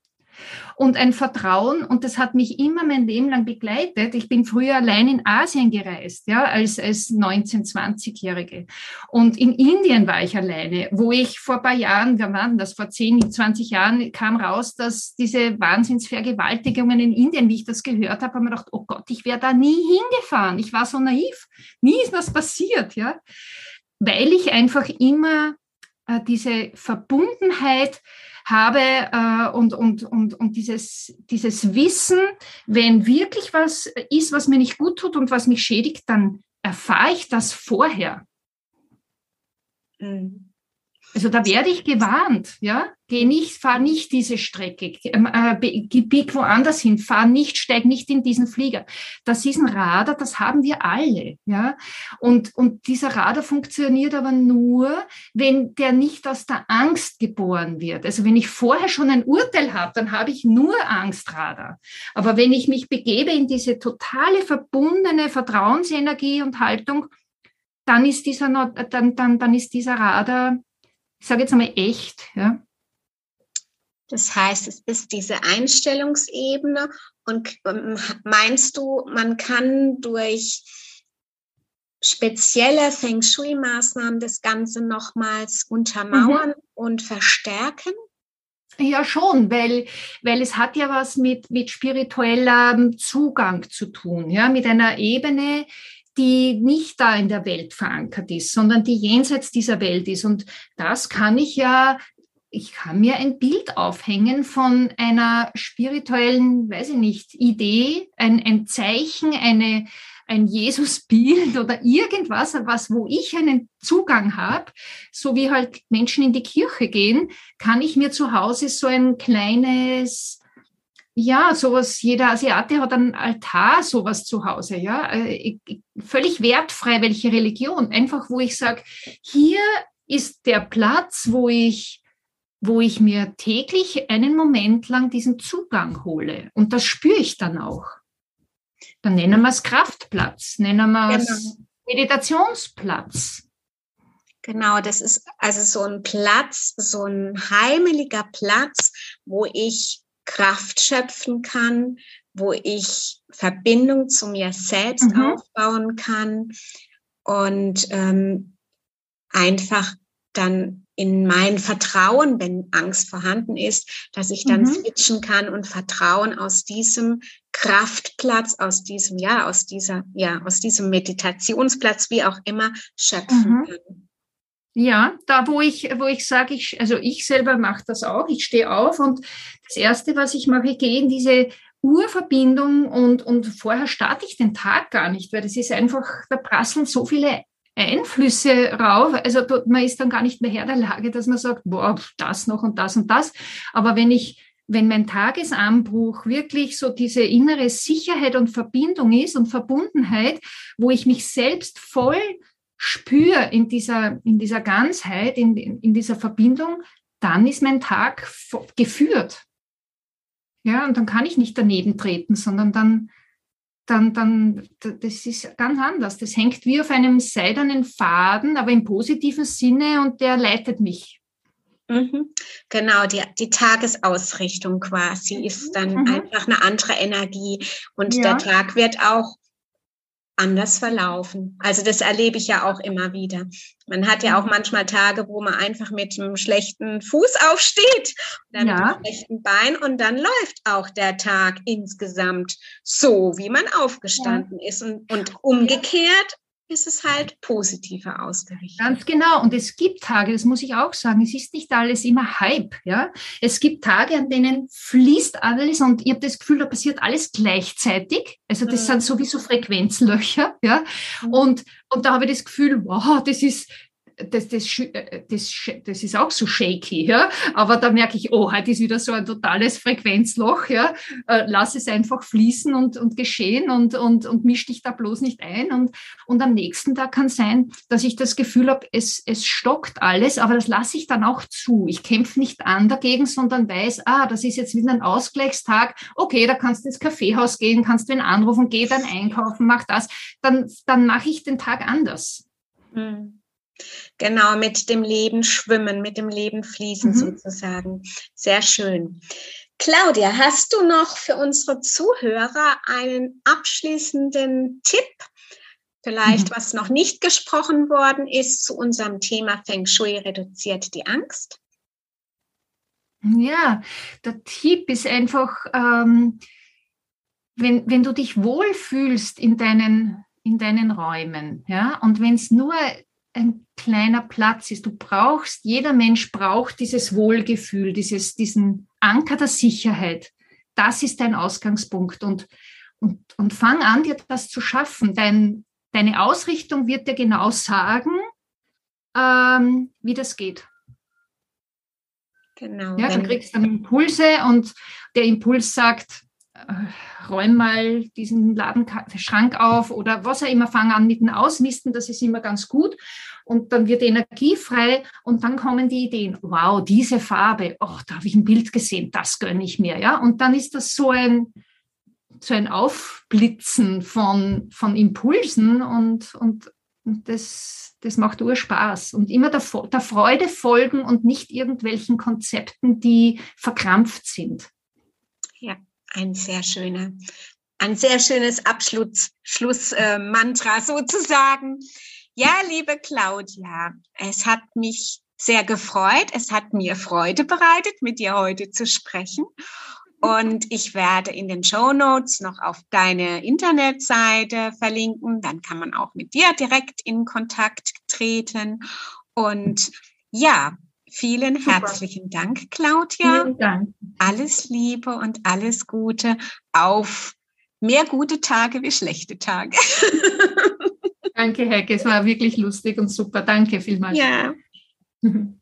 und 0.77 0.97
ein 0.97 1.13
Vertrauen 1.13 1.85
und 1.85 2.05
das 2.05 2.19
hat 2.19 2.35
mich 2.35 2.59
immer 2.59 2.85
mein 2.85 3.07
Leben 3.07 3.31
lang 3.31 3.45
begleitet. 3.45 4.15
Ich 4.15 4.29
bin 4.29 4.45
früher 4.45 4.77
allein 4.77 5.09
in 5.09 5.23
Asien 5.25 5.71
gereist, 5.71 6.27
ja, 6.27 6.45
als, 6.45 6.79
als 6.79 7.11
19-, 7.11 7.73
20-Jährige. 7.73 8.67
Und 9.09 9.39
in 9.39 9.53
Indien 9.53 10.07
war 10.07 10.23
ich 10.23 10.37
alleine, 10.37 10.89
wo 10.93 11.13
ich 11.13 11.39
vor 11.39 11.57
ein 11.57 11.63
paar 11.63 11.75
Jahren, 11.75 12.19
wir 12.19 12.33
waren 12.33 12.59
das, 12.59 12.75
vor 12.75 12.91
10, 12.91 13.31
20 13.31 13.71
Jahren 13.71 14.13
kam 14.13 14.37
raus, 14.37 14.75
dass 14.75 15.15
diese 15.15 15.59
Wahnsinnsvergewaltigungen 15.61 16.99
in 17.01 17.13
Indien, 17.13 17.49
wie 17.49 17.57
ich 17.57 17.65
das 17.65 17.83
gehört 17.83 18.23
habe, 18.23 18.35
habe 18.35 18.41
mir 18.41 18.51
gedacht, 18.51 18.69
oh 18.73 18.85
Gott, 18.87 19.05
ich 19.09 19.25
wäre 19.25 19.39
da 19.39 19.53
nie 19.53 19.75
hingefahren. 19.75 20.59
Ich 20.59 20.73
war 20.73 20.87
so 20.87 20.99
naiv. 20.99 21.47
Nie 21.81 22.03
ist 22.03 22.13
was 22.13 22.33
passiert, 22.33 22.95
ja. 22.95 23.17
Weil 23.99 24.33
ich 24.33 24.53
einfach 24.53 24.89
immer 24.89 25.55
äh, 26.07 26.21
diese 26.27 26.71
Verbundenheit 26.75 28.01
habe 28.45 28.81
äh, 28.81 29.57
und, 29.57 29.75
und, 29.75 30.03
und, 30.05 30.35
und 30.35 30.57
dieses, 30.57 31.15
dieses 31.31 31.75
Wissen, 31.75 32.21
wenn 32.67 33.07
wirklich 33.07 33.53
was 33.53 33.87
ist, 34.11 34.33
was 34.33 34.49
mir 34.49 34.59
nicht 34.59 34.79
gut 34.79 34.99
tut 34.99 35.17
und 35.17 35.31
was 35.31 35.47
mich 35.47 35.63
schädigt, 35.63 36.09
dann 36.09 36.43
erfahre 36.63 37.13
ich 37.13 37.29
das 37.29 37.53
vorher. 37.53 38.27
Mhm. 39.99 40.52
Also 41.15 41.29
da 41.29 41.45
werde 41.45 41.69
ich 41.69 41.85
gewarnt, 41.85 42.57
ja. 42.61 42.87
Geh 43.09 43.27
nicht, 43.27 43.61
fahr 43.61 43.79
nicht 43.79 44.13
diese 44.13 44.39
Strecke, 44.39 44.97
ähm, 45.05 45.29
äh, 45.31 45.55
bieg 45.57 46.35
woanders 46.35 46.81
hin, 46.81 46.97
fahr 46.97 47.27
nicht, 47.27 47.59
steig 47.59 47.85
nicht 47.85 48.09
in 48.09 48.23
diesen 48.23 48.47
Flieger. 48.47 48.87
Das 49.27 49.45
ist 49.45 49.59
ein 49.59 49.69
Radar, 49.69 50.17
das 50.17 50.41
haben 50.41 50.63
wir 50.63 50.83
alle, 50.83 51.37
ja. 51.45 51.77
Und, 52.21 52.55
und 52.55 52.87
dieser 52.87 53.15
Radar 53.15 53.43
funktioniert 53.43 54.15
aber 54.15 54.33
nur, 54.33 55.05
wenn 55.35 55.75
der 55.75 55.93
nicht 55.93 56.27
aus 56.27 56.47
der 56.47 56.65
Angst 56.69 57.19
geboren 57.19 57.81
wird. 57.81 58.07
Also 58.07 58.25
wenn 58.25 58.37
ich 58.37 58.49
vorher 58.49 58.89
schon 58.89 59.11
ein 59.11 59.25
Urteil 59.25 59.75
habe, 59.75 59.93
dann 59.95 60.13
habe 60.13 60.31
ich 60.31 60.45
nur 60.45 60.75
Angstradar. 60.89 61.79
Aber 62.15 62.39
wenn 62.39 62.53
ich 62.53 62.67
mich 62.69 62.89
begebe 62.89 63.31
in 63.31 63.47
diese 63.47 63.79
totale 63.79 64.41
verbundene 64.41 65.29
Vertrauensenergie 65.29 66.41
und 66.41 66.61
Haltung, 66.61 67.07
dann 67.85 68.07
ist 68.07 68.25
dieser, 68.25 68.49
dann, 68.49 69.17
dann, 69.17 69.39
dann 69.39 69.55
ist 69.55 69.75
dieser 69.75 69.97
Radar 69.97 70.57
ich 71.23 71.29
sage 71.29 71.43
jetzt 71.43 71.53
einmal 71.53 71.73
echt. 71.77 72.25
Ja? 72.35 72.61
Das 74.09 74.35
heißt, 74.35 74.67
es 74.67 74.81
ist 74.87 75.13
diese 75.13 75.45
Einstellungsebene 75.45 76.91
und 77.27 77.57
ähm, 77.65 77.97
meinst 78.25 78.77
du, 78.77 79.07
man 79.07 79.37
kann 79.37 80.01
durch 80.01 80.65
spezielle 82.03 82.91
Feng 82.91 83.23
Shui-Maßnahmen 83.23 84.19
das 84.19 84.41
Ganze 84.41 84.85
nochmals 84.85 85.65
untermauern 85.69 86.49
mhm. 86.49 86.63
und 86.75 87.03
verstärken? 87.03 87.93
Ja, 88.79 89.05
schon, 89.05 89.49
weil, 89.49 89.87
weil 90.23 90.43
es 90.43 90.57
hat 90.57 90.75
ja 90.75 90.89
was 90.89 91.17
mit, 91.17 91.53
mit 91.53 91.71
spirituellem 91.71 92.99
Zugang 92.99 93.71
zu 93.71 93.87
tun, 93.87 94.29
ja, 94.29 94.49
mit 94.49 94.67
einer 94.67 94.99
Ebene, 94.99 95.67
die 96.19 96.55
nicht 96.55 97.01
da 97.01 97.17
in 97.17 97.29
der 97.29 97.45
Welt 97.45 97.75
verankert 97.75 98.31
ist, 98.31 98.53
sondern 98.53 98.85
die 98.85 98.97
jenseits 98.97 99.51
dieser 99.51 99.81
Welt 99.81 100.09
ist. 100.09 100.25
Und 100.25 100.45
das 100.77 101.09
kann 101.09 101.39
ich 101.39 101.57
ja, 101.57 101.99
ich 102.51 102.73
kann 102.73 103.01
mir 103.01 103.17
ein 103.17 103.39
Bild 103.39 103.77
aufhängen 103.77 104.45
von 104.45 104.93
einer 104.99 105.51
spirituellen, 105.55 106.71
weiß 106.71 106.91
ich 106.91 106.97
nicht, 106.97 107.35
Idee, 107.35 108.11
ein, 108.17 108.43
ein 108.45 108.67
Zeichen, 108.67 109.33
eine, 109.33 109.87
ein 110.27 110.47
Jesusbild 110.47 111.57
oder 111.57 111.83
irgendwas, 111.83 112.55
was, 112.65 112.91
wo 112.91 113.07
ich 113.09 113.35
einen 113.37 113.71
Zugang 113.79 114.37
habe, 114.37 114.71
so 115.11 115.35
wie 115.35 115.51
halt 115.51 115.81
Menschen 115.89 116.25
in 116.25 116.33
die 116.35 116.43
Kirche 116.43 116.89
gehen, 116.89 117.31
kann 117.59 117.81
ich 117.81 117.97
mir 117.97 118.11
zu 118.11 118.33
Hause 118.33 118.69
so 118.69 118.87
ein 118.87 119.17
kleines 119.17 120.42
ja, 121.15 121.55
sowas, 121.55 122.01
jeder 122.01 122.31
Asiate 122.31 122.81
hat 122.81 122.93
einen 122.93 123.15
Altar, 123.15 123.83
sowas 123.83 124.25
zu 124.25 124.45
Hause, 124.45 124.77
ja. 124.77 125.13
Äh, 125.13 125.59
völlig 125.99 126.41
wertfrei, 126.41 127.03
welche 127.03 127.31
Religion. 127.31 127.93
Einfach, 127.93 128.31
wo 128.31 128.41
ich 128.41 128.57
sage, 128.57 128.83
hier 129.21 129.61
ist 130.07 130.47
der 130.47 130.61
Platz, 130.61 131.29
wo 131.31 131.49
ich, 131.49 132.03
wo 132.61 132.81
ich 132.81 133.01
mir 133.01 133.35
täglich 133.37 134.09
einen 134.11 134.37
Moment 134.37 134.89
lang 134.89 135.11
diesen 135.11 135.39
Zugang 135.39 136.05
hole. 136.05 136.51
Und 136.55 136.73
das 136.73 136.85
spüre 136.85 137.19
ich 137.19 137.37
dann 137.37 137.59
auch. 137.59 137.87
Dann 139.03 139.15
nennen 139.15 139.43
wir 139.43 139.49
es 139.49 139.63
Kraftplatz, 139.63 140.59
nennen 140.59 140.93
wir 140.93 141.17
es 141.17 141.27
genau. 141.27 141.67
Meditationsplatz. 141.89 143.49
Genau, 144.43 144.81
das 144.81 145.01
ist 145.01 145.25
also 145.39 145.63
so 145.63 145.87
ein 145.87 146.03
Platz, 146.03 146.75
so 146.77 147.05
ein 147.05 147.39
heimeliger 147.51 148.29
Platz, 148.33 148.93
wo 149.25 149.47
ich 149.53 150.02
Kraft 150.33 150.81
schöpfen 150.81 151.43
kann, 151.43 151.99
wo 152.33 152.53
ich 152.53 153.21
Verbindung 153.31 154.09
zu 154.09 154.29
mir 154.29 154.53
selbst 154.53 155.15
mhm. 155.15 155.33
aufbauen 155.33 155.97
kann 155.97 156.53
und 157.23 157.87
ähm, 157.91 158.57
einfach 159.29 159.95
dann 160.33 160.87
in 160.95 161.27
mein 161.27 161.59
Vertrauen, 161.59 162.41
wenn 162.41 162.69
Angst 162.71 163.11
vorhanden 163.11 163.59
ist, 163.59 164.09
dass 164.13 164.31
ich 164.31 164.45
dann 164.45 164.63
mhm. 164.63 164.67
switchen 164.67 165.21
kann 165.21 165.51
und 165.51 165.67
Vertrauen 165.67 166.39
aus 166.39 166.65
diesem 166.65 167.21
Kraftplatz, 167.53 168.55
aus 168.59 168.83
diesem, 168.85 169.19
ja, 169.19 169.47
aus 169.49 169.67
dieser, 169.67 170.05
ja, 170.15 170.41
aus 170.47 170.61
diesem 170.61 170.89
Meditationsplatz, 170.89 172.09
wie 172.09 172.25
auch 172.25 172.39
immer, 172.45 172.73
schöpfen 172.97 173.51
mhm. 173.51 173.65
kann. 173.67 174.09
Ja, 174.75 175.15
da 175.27 175.47
wo 175.47 175.61
ich, 175.61 175.91
wo 175.99 176.07
ich 176.07 176.27
sage, 176.27 176.55
ich, 176.55 176.81
also 176.81 176.97
ich 176.97 177.27
selber 177.27 177.59
mache 177.59 177.85
das 177.87 178.03
auch, 178.03 178.27
ich 178.29 178.45
stehe 178.45 178.71
auf 178.71 178.99
und 178.99 179.21
das 179.69 179.77
Erste, 179.77 180.17
was 180.17 180.35
ich 180.35 180.47
mache, 180.47 180.69
ich 180.69 180.79
gehe 180.79 180.99
in 180.99 181.09
diese 181.09 181.49
Urverbindung 181.83 182.87
und, 182.87 183.23
und 183.23 183.47
vorher 183.47 183.87
starte 183.87 184.25
ich 184.25 184.37
den 184.37 184.55
Tag 184.55 184.91
gar 184.91 185.11
nicht, 185.11 185.33
weil 185.33 185.43
das 185.43 185.57
ist 185.57 185.73
einfach, 185.73 186.07
da 186.31 186.37
prasseln 186.37 186.87
so 186.87 187.05
viele 187.05 187.43
Einflüsse 187.75 188.73
rauf. 188.73 189.15
Also 189.25 189.43
man 189.67 189.83
ist 189.83 189.99
dann 190.01 190.11
gar 190.11 190.23
nicht 190.23 190.41
mehr 190.41 190.51
Herr 190.51 190.67
der 190.67 190.77
Lage, 190.77 191.11
dass 191.11 191.27
man 191.27 191.39
sagt, 191.39 191.63
boah, 191.65 191.97
das 192.17 192.47
noch 192.47 192.63
und 192.63 192.79
das 192.79 192.97
und 192.97 193.11
das. 193.11 193.33
Aber 193.73 193.97
wenn 193.97 194.11
ich, 194.11 194.43
wenn 194.69 194.89
mein 194.89 195.07
Tagesanbruch 195.07 196.25
wirklich 196.25 196.79
so 196.79 196.91
diese 196.91 197.23
innere 197.23 197.69
Sicherheit 197.69 198.37
und 198.37 198.49
Verbindung 198.49 199.13
ist 199.13 199.37
und 199.37 199.47
Verbundenheit, 199.47 200.41
wo 200.79 200.91
ich 200.91 201.05
mich 201.05 201.27
selbst 201.27 201.79
voll 201.79 202.23
spüre 202.85 203.51
in 203.53 203.69
dieser, 203.69 204.19
in 204.25 204.41
dieser 204.41 204.61
Ganzheit, 204.61 205.39
in, 205.39 205.57
in 205.57 205.95
dieser 205.95 206.17
Verbindung, 206.17 206.83
dann 207.21 207.47
ist 207.47 207.63
mein 207.63 207.81
Tag 207.81 208.29
geführt. 208.75 209.45
Ja, 210.65 210.85
und 210.87 210.97
dann 210.97 211.07
kann 211.07 211.25
ich 211.25 211.39
nicht 211.39 211.57
daneben 211.57 211.97
treten, 211.97 212.35
sondern 212.35 212.73
dann, 212.73 213.11
dann, 213.87 214.13
dann, 214.15 214.69
das 214.81 215.27
ist 215.27 215.57
ganz 215.57 215.79
anders. 215.79 216.19
Das 216.19 216.37
hängt 216.37 216.65
wie 216.65 216.81
auf 216.81 216.91
einem 216.91 217.21
seidenen 217.21 217.85
Faden, 217.85 218.57
aber 218.57 218.73
im 218.73 218.83
positiven 218.83 219.45
Sinne 219.45 220.01
und 220.03 220.21
der 220.21 220.37
leitet 220.37 220.81
mich. 220.81 221.21
Mhm. 221.89 222.35
Genau, 222.69 223.07
die, 223.07 223.23
die 223.39 223.51
Tagesausrichtung 223.51 224.81
quasi 224.81 225.37
ist 225.37 225.71
dann 225.77 225.95
mhm. 225.95 226.15
einfach 226.15 226.49
eine 226.49 226.63
andere 226.63 226.95
Energie 226.95 227.65
und 227.95 228.17
ja. 228.17 228.23
der 228.23 228.39
Tag 228.39 228.75
wird 228.75 228.99
auch 228.99 229.37
anders 230.37 230.79
verlaufen. 230.79 231.59
Also 231.61 231.83
das 231.83 232.01
erlebe 232.01 232.39
ich 232.39 232.47
ja 232.47 232.71
auch 232.71 232.81
immer 232.81 233.13
wieder. 233.13 233.47
Man 233.87 234.09
hat 234.09 234.23
ja 234.23 234.39
auch 234.39 234.45
mhm. 234.45 234.51
manchmal 234.51 234.87
Tage, 234.87 235.29
wo 235.29 235.43
man 235.43 235.55
einfach 235.55 235.91
mit 235.91 236.19
einem 236.19 236.37
schlechten 236.37 237.03
Fuß 237.03 237.35
aufsteht 237.51 238.15
oder 238.51 238.65
ja. 238.65 238.75
mit 238.75 238.83
einem 238.83 239.05
schlechten 239.05 239.43
Bein 239.43 239.77
und 239.77 240.01
dann 240.01 240.17
läuft 240.17 240.61
auch 240.65 240.89
der 240.91 241.17
Tag 241.17 241.61
insgesamt 241.67 242.57
so, 242.83 243.35
wie 243.37 243.51
man 243.51 243.65
aufgestanden 243.81 244.59
ja. 244.61 244.69
ist. 244.69 244.83
Und, 244.83 245.13
und 245.13 245.35
umgekehrt 245.43 246.39
ist 246.73 246.87
es 246.87 247.05
halt 247.05 247.41
positiver 247.41 248.25
ausgerichtet. 248.25 248.79
Ganz 248.79 249.05
genau. 249.05 249.43
Und 249.43 249.55
es 249.55 249.77
gibt 249.77 250.03
Tage, 250.03 250.33
das 250.33 250.45
muss 250.45 250.63
ich 250.63 250.75
auch 250.75 250.95
sagen, 250.95 251.23
es 251.23 251.35
ist 251.35 251.55
nicht 251.55 251.71
alles 251.71 252.05
immer 252.05 252.41
Hype. 252.41 252.75
Ja? 252.85 253.13
Es 253.41 253.61
gibt 253.61 253.85
Tage, 253.85 254.17
an 254.17 254.29
denen 254.29 254.69
fließt 254.71 255.43
alles 255.43 255.81
und 255.81 256.05
ihr 256.05 256.15
habt 256.15 256.25
das 256.25 256.39
Gefühl, 256.39 256.59
da 256.59 256.67
passiert 256.67 257.03
alles 257.03 257.31
gleichzeitig. 257.33 258.41
Also 258.49 258.65
das 258.65 258.83
mhm. 258.83 258.87
sind 258.87 259.03
sowieso 259.03 259.39
Frequenzlöcher. 259.39 260.57
Ja? 260.63 260.85
Mhm. 261.23 261.33
Und, 261.33 261.65
und 261.91 262.05
da 262.05 262.15
habe 262.15 262.25
ich 262.25 262.31
das 262.31 262.45
Gefühl, 262.45 262.85
wow, 262.85 263.23
das 263.23 263.43
ist, 263.43 263.71
das, 264.17 264.49
das, 264.49 264.79
äh, 264.79 265.23
das, 265.29 265.71
das 265.85 266.03
ist 266.03 266.17
auch 266.17 266.31
so 266.31 266.47
shaky, 266.47 267.07
ja. 267.07 267.31
Aber 267.55 267.77
da 267.77 267.91
merke 267.91 268.17
ich, 268.17 268.33
oh, 268.33 268.53
heute 268.53 268.71
ist 268.71 268.81
wieder 268.81 268.99
so 268.99 269.13
ein 269.13 269.27
totales 269.27 269.79
Frequenzloch, 269.79 270.69
ja. 270.69 270.95
Äh, 271.27 271.45
lass 271.47 271.75
es 271.75 271.89
einfach 271.89 272.23
fließen 272.23 272.75
und, 272.75 272.97
und 272.97 273.17
geschehen 273.17 273.71
und, 273.71 273.95
und, 273.95 274.27
und 274.27 274.45
misch 274.45 274.67
dich 274.67 274.83
da 274.83 274.91
bloß 274.93 275.21
nicht 275.21 275.41
ein. 275.43 275.73
Und, 275.73 275.95
und 276.27 276.43
am 276.43 276.55
nächsten 276.55 276.95
Tag 276.95 277.13
kann 277.13 277.29
sein, 277.29 277.71
dass 277.89 278.05
ich 278.05 278.17
das 278.17 278.37
Gefühl 278.37 278.71
habe, 278.71 278.87
es, 278.93 279.23
es 279.25 279.45
stockt 279.47 280.03
alles, 280.03 280.39
aber 280.39 280.55
das 280.55 280.69
lasse 280.69 280.97
ich 280.97 281.07
dann 281.07 281.25
auch 281.25 281.43
zu. 281.43 281.87
Ich 281.89 282.03
kämpfe 282.03 282.39
nicht 282.39 282.65
an 282.67 282.89
dagegen, 282.89 283.27
sondern 283.27 283.69
weiß, 283.69 284.07
ah, 284.07 284.27
das 284.27 284.45
ist 284.45 284.57
jetzt 284.57 284.75
wieder 284.75 284.93
ein 284.93 285.03
Ausgleichstag. 285.03 285.97
Okay, 286.15 286.47
da 286.47 286.55
kannst 286.55 286.85
du 286.85 286.89
ins 286.89 286.99
Kaffeehaus 286.99 287.59
gehen, 287.59 287.85
kannst 287.85 288.09
du 288.09 288.13
ihn 288.13 288.21
anrufen, 288.21 288.69
geh 288.69 288.87
dann 288.87 289.05
einkaufen, 289.05 289.67
mach 289.67 289.85
das. 289.85 290.09
Dann, 290.41 290.71
dann 290.87 291.07
mache 291.07 291.29
ich 291.29 291.43
den 291.43 291.59
Tag 291.59 291.87
anders. 291.87 292.49
Mhm. 292.95 293.42
Genau, 294.19 294.57
mit 294.57 294.89
dem 294.89 295.03
Leben 295.03 295.43
schwimmen, 295.43 296.01
mit 296.01 296.17
dem 296.17 296.29
Leben 296.29 296.63
fließen 296.63 297.11
mhm. 297.11 297.17
sozusagen. 297.17 298.03
Sehr 298.35 298.63
schön. 298.63 299.21
Claudia, 299.79 300.33
hast 300.37 300.73
du 300.73 300.87
noch 300.87 301.17
für 301.17 301.37
unsere 301.37 301.81
Zuhörer 301.81 302.77
einen 302.87 303.43
abschließenden 303.45 304.81
Tipp? 304.85 305.03
Vielleicht, 306.05 306.51
mhm. 306.51 306.57
was 306.57 306.73
noch 306.73 306.89
nicht 306.89 307.21
gesprochen 307.21 307.89
worden 307.89 308.27
ist 308.27 308.65
zu 308.65 308.77
unserem 308.77 309.21
Thema 309.21 309.63
Feng 309.67 309.87
Shui 309.87 310.19
reduziert 310.19 310.95
die 310.95 311.07
Angst? 311.07 311.59
Ja, 313.23 313.83
der 314.25 314.43
Tipp 314.45 314.91
ist 314.91 315.07
einfach, 315.07 315.65
ähm, 315.73 316.41
wenn, 317.57 317.89
wenn 317.89 318.03
du 318.03 318.13
dich 318.13 318.43
wohlfühlst 318.43 319.39
in 319.39 319.57
deinen, 319.57 320.25
in 320.43 320.59
deinen 320.59 320.91
Räumen, 320.91 321.65
ja, 321.69 321.99
und 322.03 322.21
wenn 322.21 322.35
es 322.35 322.51
nur 322.51 322.75
ein 323.35 323.67
kleiner 323.77 324.23
Platz 324.23 324.71
ist. 324.71 324.87
Du 324.87 324.97
brauchst, 324.97 325.65
jeder 325.65 325.93
Mensch 325.93 326.33
braucht 326.33 326.81
dieses 326.81 327.15
Wohlgefühl, 327.15 327.93
dieses, 327.93 328.35
diesen 328.35 328.89
Anker 329.01 329.37
der 329.37 329.49
Sicherheit. 329.49 330.33
Das 330.75 331.03
ist 331.03 331.21
dein 331.21 331.35
Ausgangspunkt 331.35 332.23
und, 332.23 332.47
und, 333.01 333.21
und 333.37 333.53
fang 333.53 333.83
an, 333.83 334.03
dir 334.03 334.17
das 334.29 334.49
zu 334.49 334.61
schaffen. 334.61 335.15
Dein, 335.15 335.65
deine 335.93 336.23
Ausrichtung 336.23 336.87
wird 336.87 337.09
dir 337.09 337.15
genau 337.15 337.51
sagen, 337.51 338.13
ähm, 339.17 339.93
wie 340.01 340.15
das 340.15 340.37
geht. 340.37 340.67
Genau. 342.57 342.97
Ja, 342.97 343.09
dann 343.09 343.25
kriegst 343.25 343.55
du 343.55 343.59
dann 343.59 343.69
Impulse 343.69 344.45
und 344.47 344.73
der 345.17 345.25
Impuls 345.25 345.75
sagt, 345.75 346.25
räum 347.29 347.55
mal 347.55 348.05
diesen 348.17 348.55
Ladenschrank 348.57 349.59
auf 349.59 349.91
oder 349.91 350.25
was 350.25 350.43
auch 350.43 350.49
immer, 350.49 350.67
fang 350.67 350.91
an 350.91 351.07
mit 351.07 351.21
dem 351.21 351.29
Ausmisten, 351.29 351.93
das 351.93 352.09
ist 352.09 352.23
immer 352.23 352.41
ganz 352.41 352.69
gut. 352.69 352.97
Und 353.45 353.73
dann 353.73 353.87
wird 353.89 354.03
Energie 354.03 354.57
frei 354.57 355.03
und 355.25 355.43
dann 355.43 355.57
kommen 355.57 355.89
die 355.89 356.05
Ideen, 356.05 356.39
wow, 356.43 356.85
diese 356.85 357.19
Farbe, 357.19 357.77
oh, 357.81 357.99
da 358.07 358.17
habe 358.17 358.27
ich 358.27 358.35
ein 358.35 358.45
Bild 358.45 358.73
gesehen, 358.73 359.11
das 359.11 359.39
gönne 359.39 359.65
ich 359.65 359.79
mir, 359.79 359.99
ja. 359.99 360.19
Und 360.19 360.41
dann 360.41 360.55
ist 360.55 360.75
das 360.75 360.95
so 360.95 361.11
ein, 361.11 361.53
so 362.41 362.55
ein 362.55 362.69
Aufblitzen 362.69 364.03
von, 364.03 364.69
von 364.71 364.97
Impulsen 364.97 365.83
und, 365.83 366.35
und, 366.35 366.73
und 367.05 367.29
das, 367.29 367.97
das 368.01 368.17
macht 368.17 368.43
Urspaß. 368.43 369.15
Und 369.15 369.31
immer 369.31 369.51
der, 369.51 369.63
der 369.93 370.01
Freude 370.01 370.49
folgen 370.49 371.03
und 371.03 371.25
nicht 371.25 371.51
irgendwelchen 371.51 372.19
Konzepten, 372.19 373.01
die 373.01 373.41
verkrampft 373.57 374.27
sind. 374.27 374.71
Ja, 375.59 375.77
ein 376.15 376.35
sehr 376.35 376.63
schöner, 376.63 377.13
ein 377.79 377.97
sehr 377.97 378.19
schönes 378.19 378.65
Abschlussmantra 378.65 380.79
äh, 380.79 380.81
sozusagen. 380.81 381.79
Ja, 382.35 382.55
liebe 382.69 382.99
Claudia, 382.99 383.93
es 384.15 384.47
hat 384.47 384.63
mich 384.75 385.21
sehr 385.37 385.65
gefreut. 385.65 386.29
Es 386.33 386.51
hat 386.51 386.73
mir 386.73 386.97
Freude 386.97 387.45
bereitet, 387.45 388.01
mit 388.01 388.19
dir 388.19 388.37
heute 388.37 388.71
zu 388.71 388.87
sprechen. 388.87 389.45
Und 390.21 390.67
ich 390.71 390.95
werde 390.95 391.33
in 391.33 391.49
den 391.49 391.65
Show 391.65 391.93
Notes 391.93 392.41
noch 392.41 392.61
auf 392.61 392.81
deine 392.91 393.45
Internetseite 393.45 394.73
verlinken. 394.79 395.41
Dann 395.41 395.63
kann 395.63 395.81
man 395.81 395.95
auch 395.95 396.15
mit 396.15 396.33
dir 396.33 396.53
direkt 396.53 397.01
in 397.05 397.25
Kontakt 397.25 397.91
treten. 398.07 398.79
Und 399.35 399.91
ja, 400.31 400.77
Vielen 401.15 401.59
Super. 401.59 401.73
herzlichen 401.73 402.31
Dank, 402.31 402.71
Claudia. 402.71 403.43
Vielen 403.43 403.59
Dank. 403.59 403.95
Alles 404.19 404.71
Liebe 404.71 405.15
und 405.15 405.41
alles 405.45 405.87
Gute 405.87 406.39
auf 406.73 407.35
mehr 407.81 408.07
gute 408.07 408.41
Tage 408.41 408.83
wie 408.83 408.91
schlechte 408.91 409.39
Tage. 409.39 409.77
Danke, 411.35 411.69
Heike. 411.69 411.95
Es 411.95 412.07
war 412.07 412.25
wirklich 412.25 412.57
lustig 412.57 412.99
und 412.99 413.09
super. 413.09 413.43
Danke 413.43 413.83
vielmals. 413.83 414.19
Ja. 414.19 414.55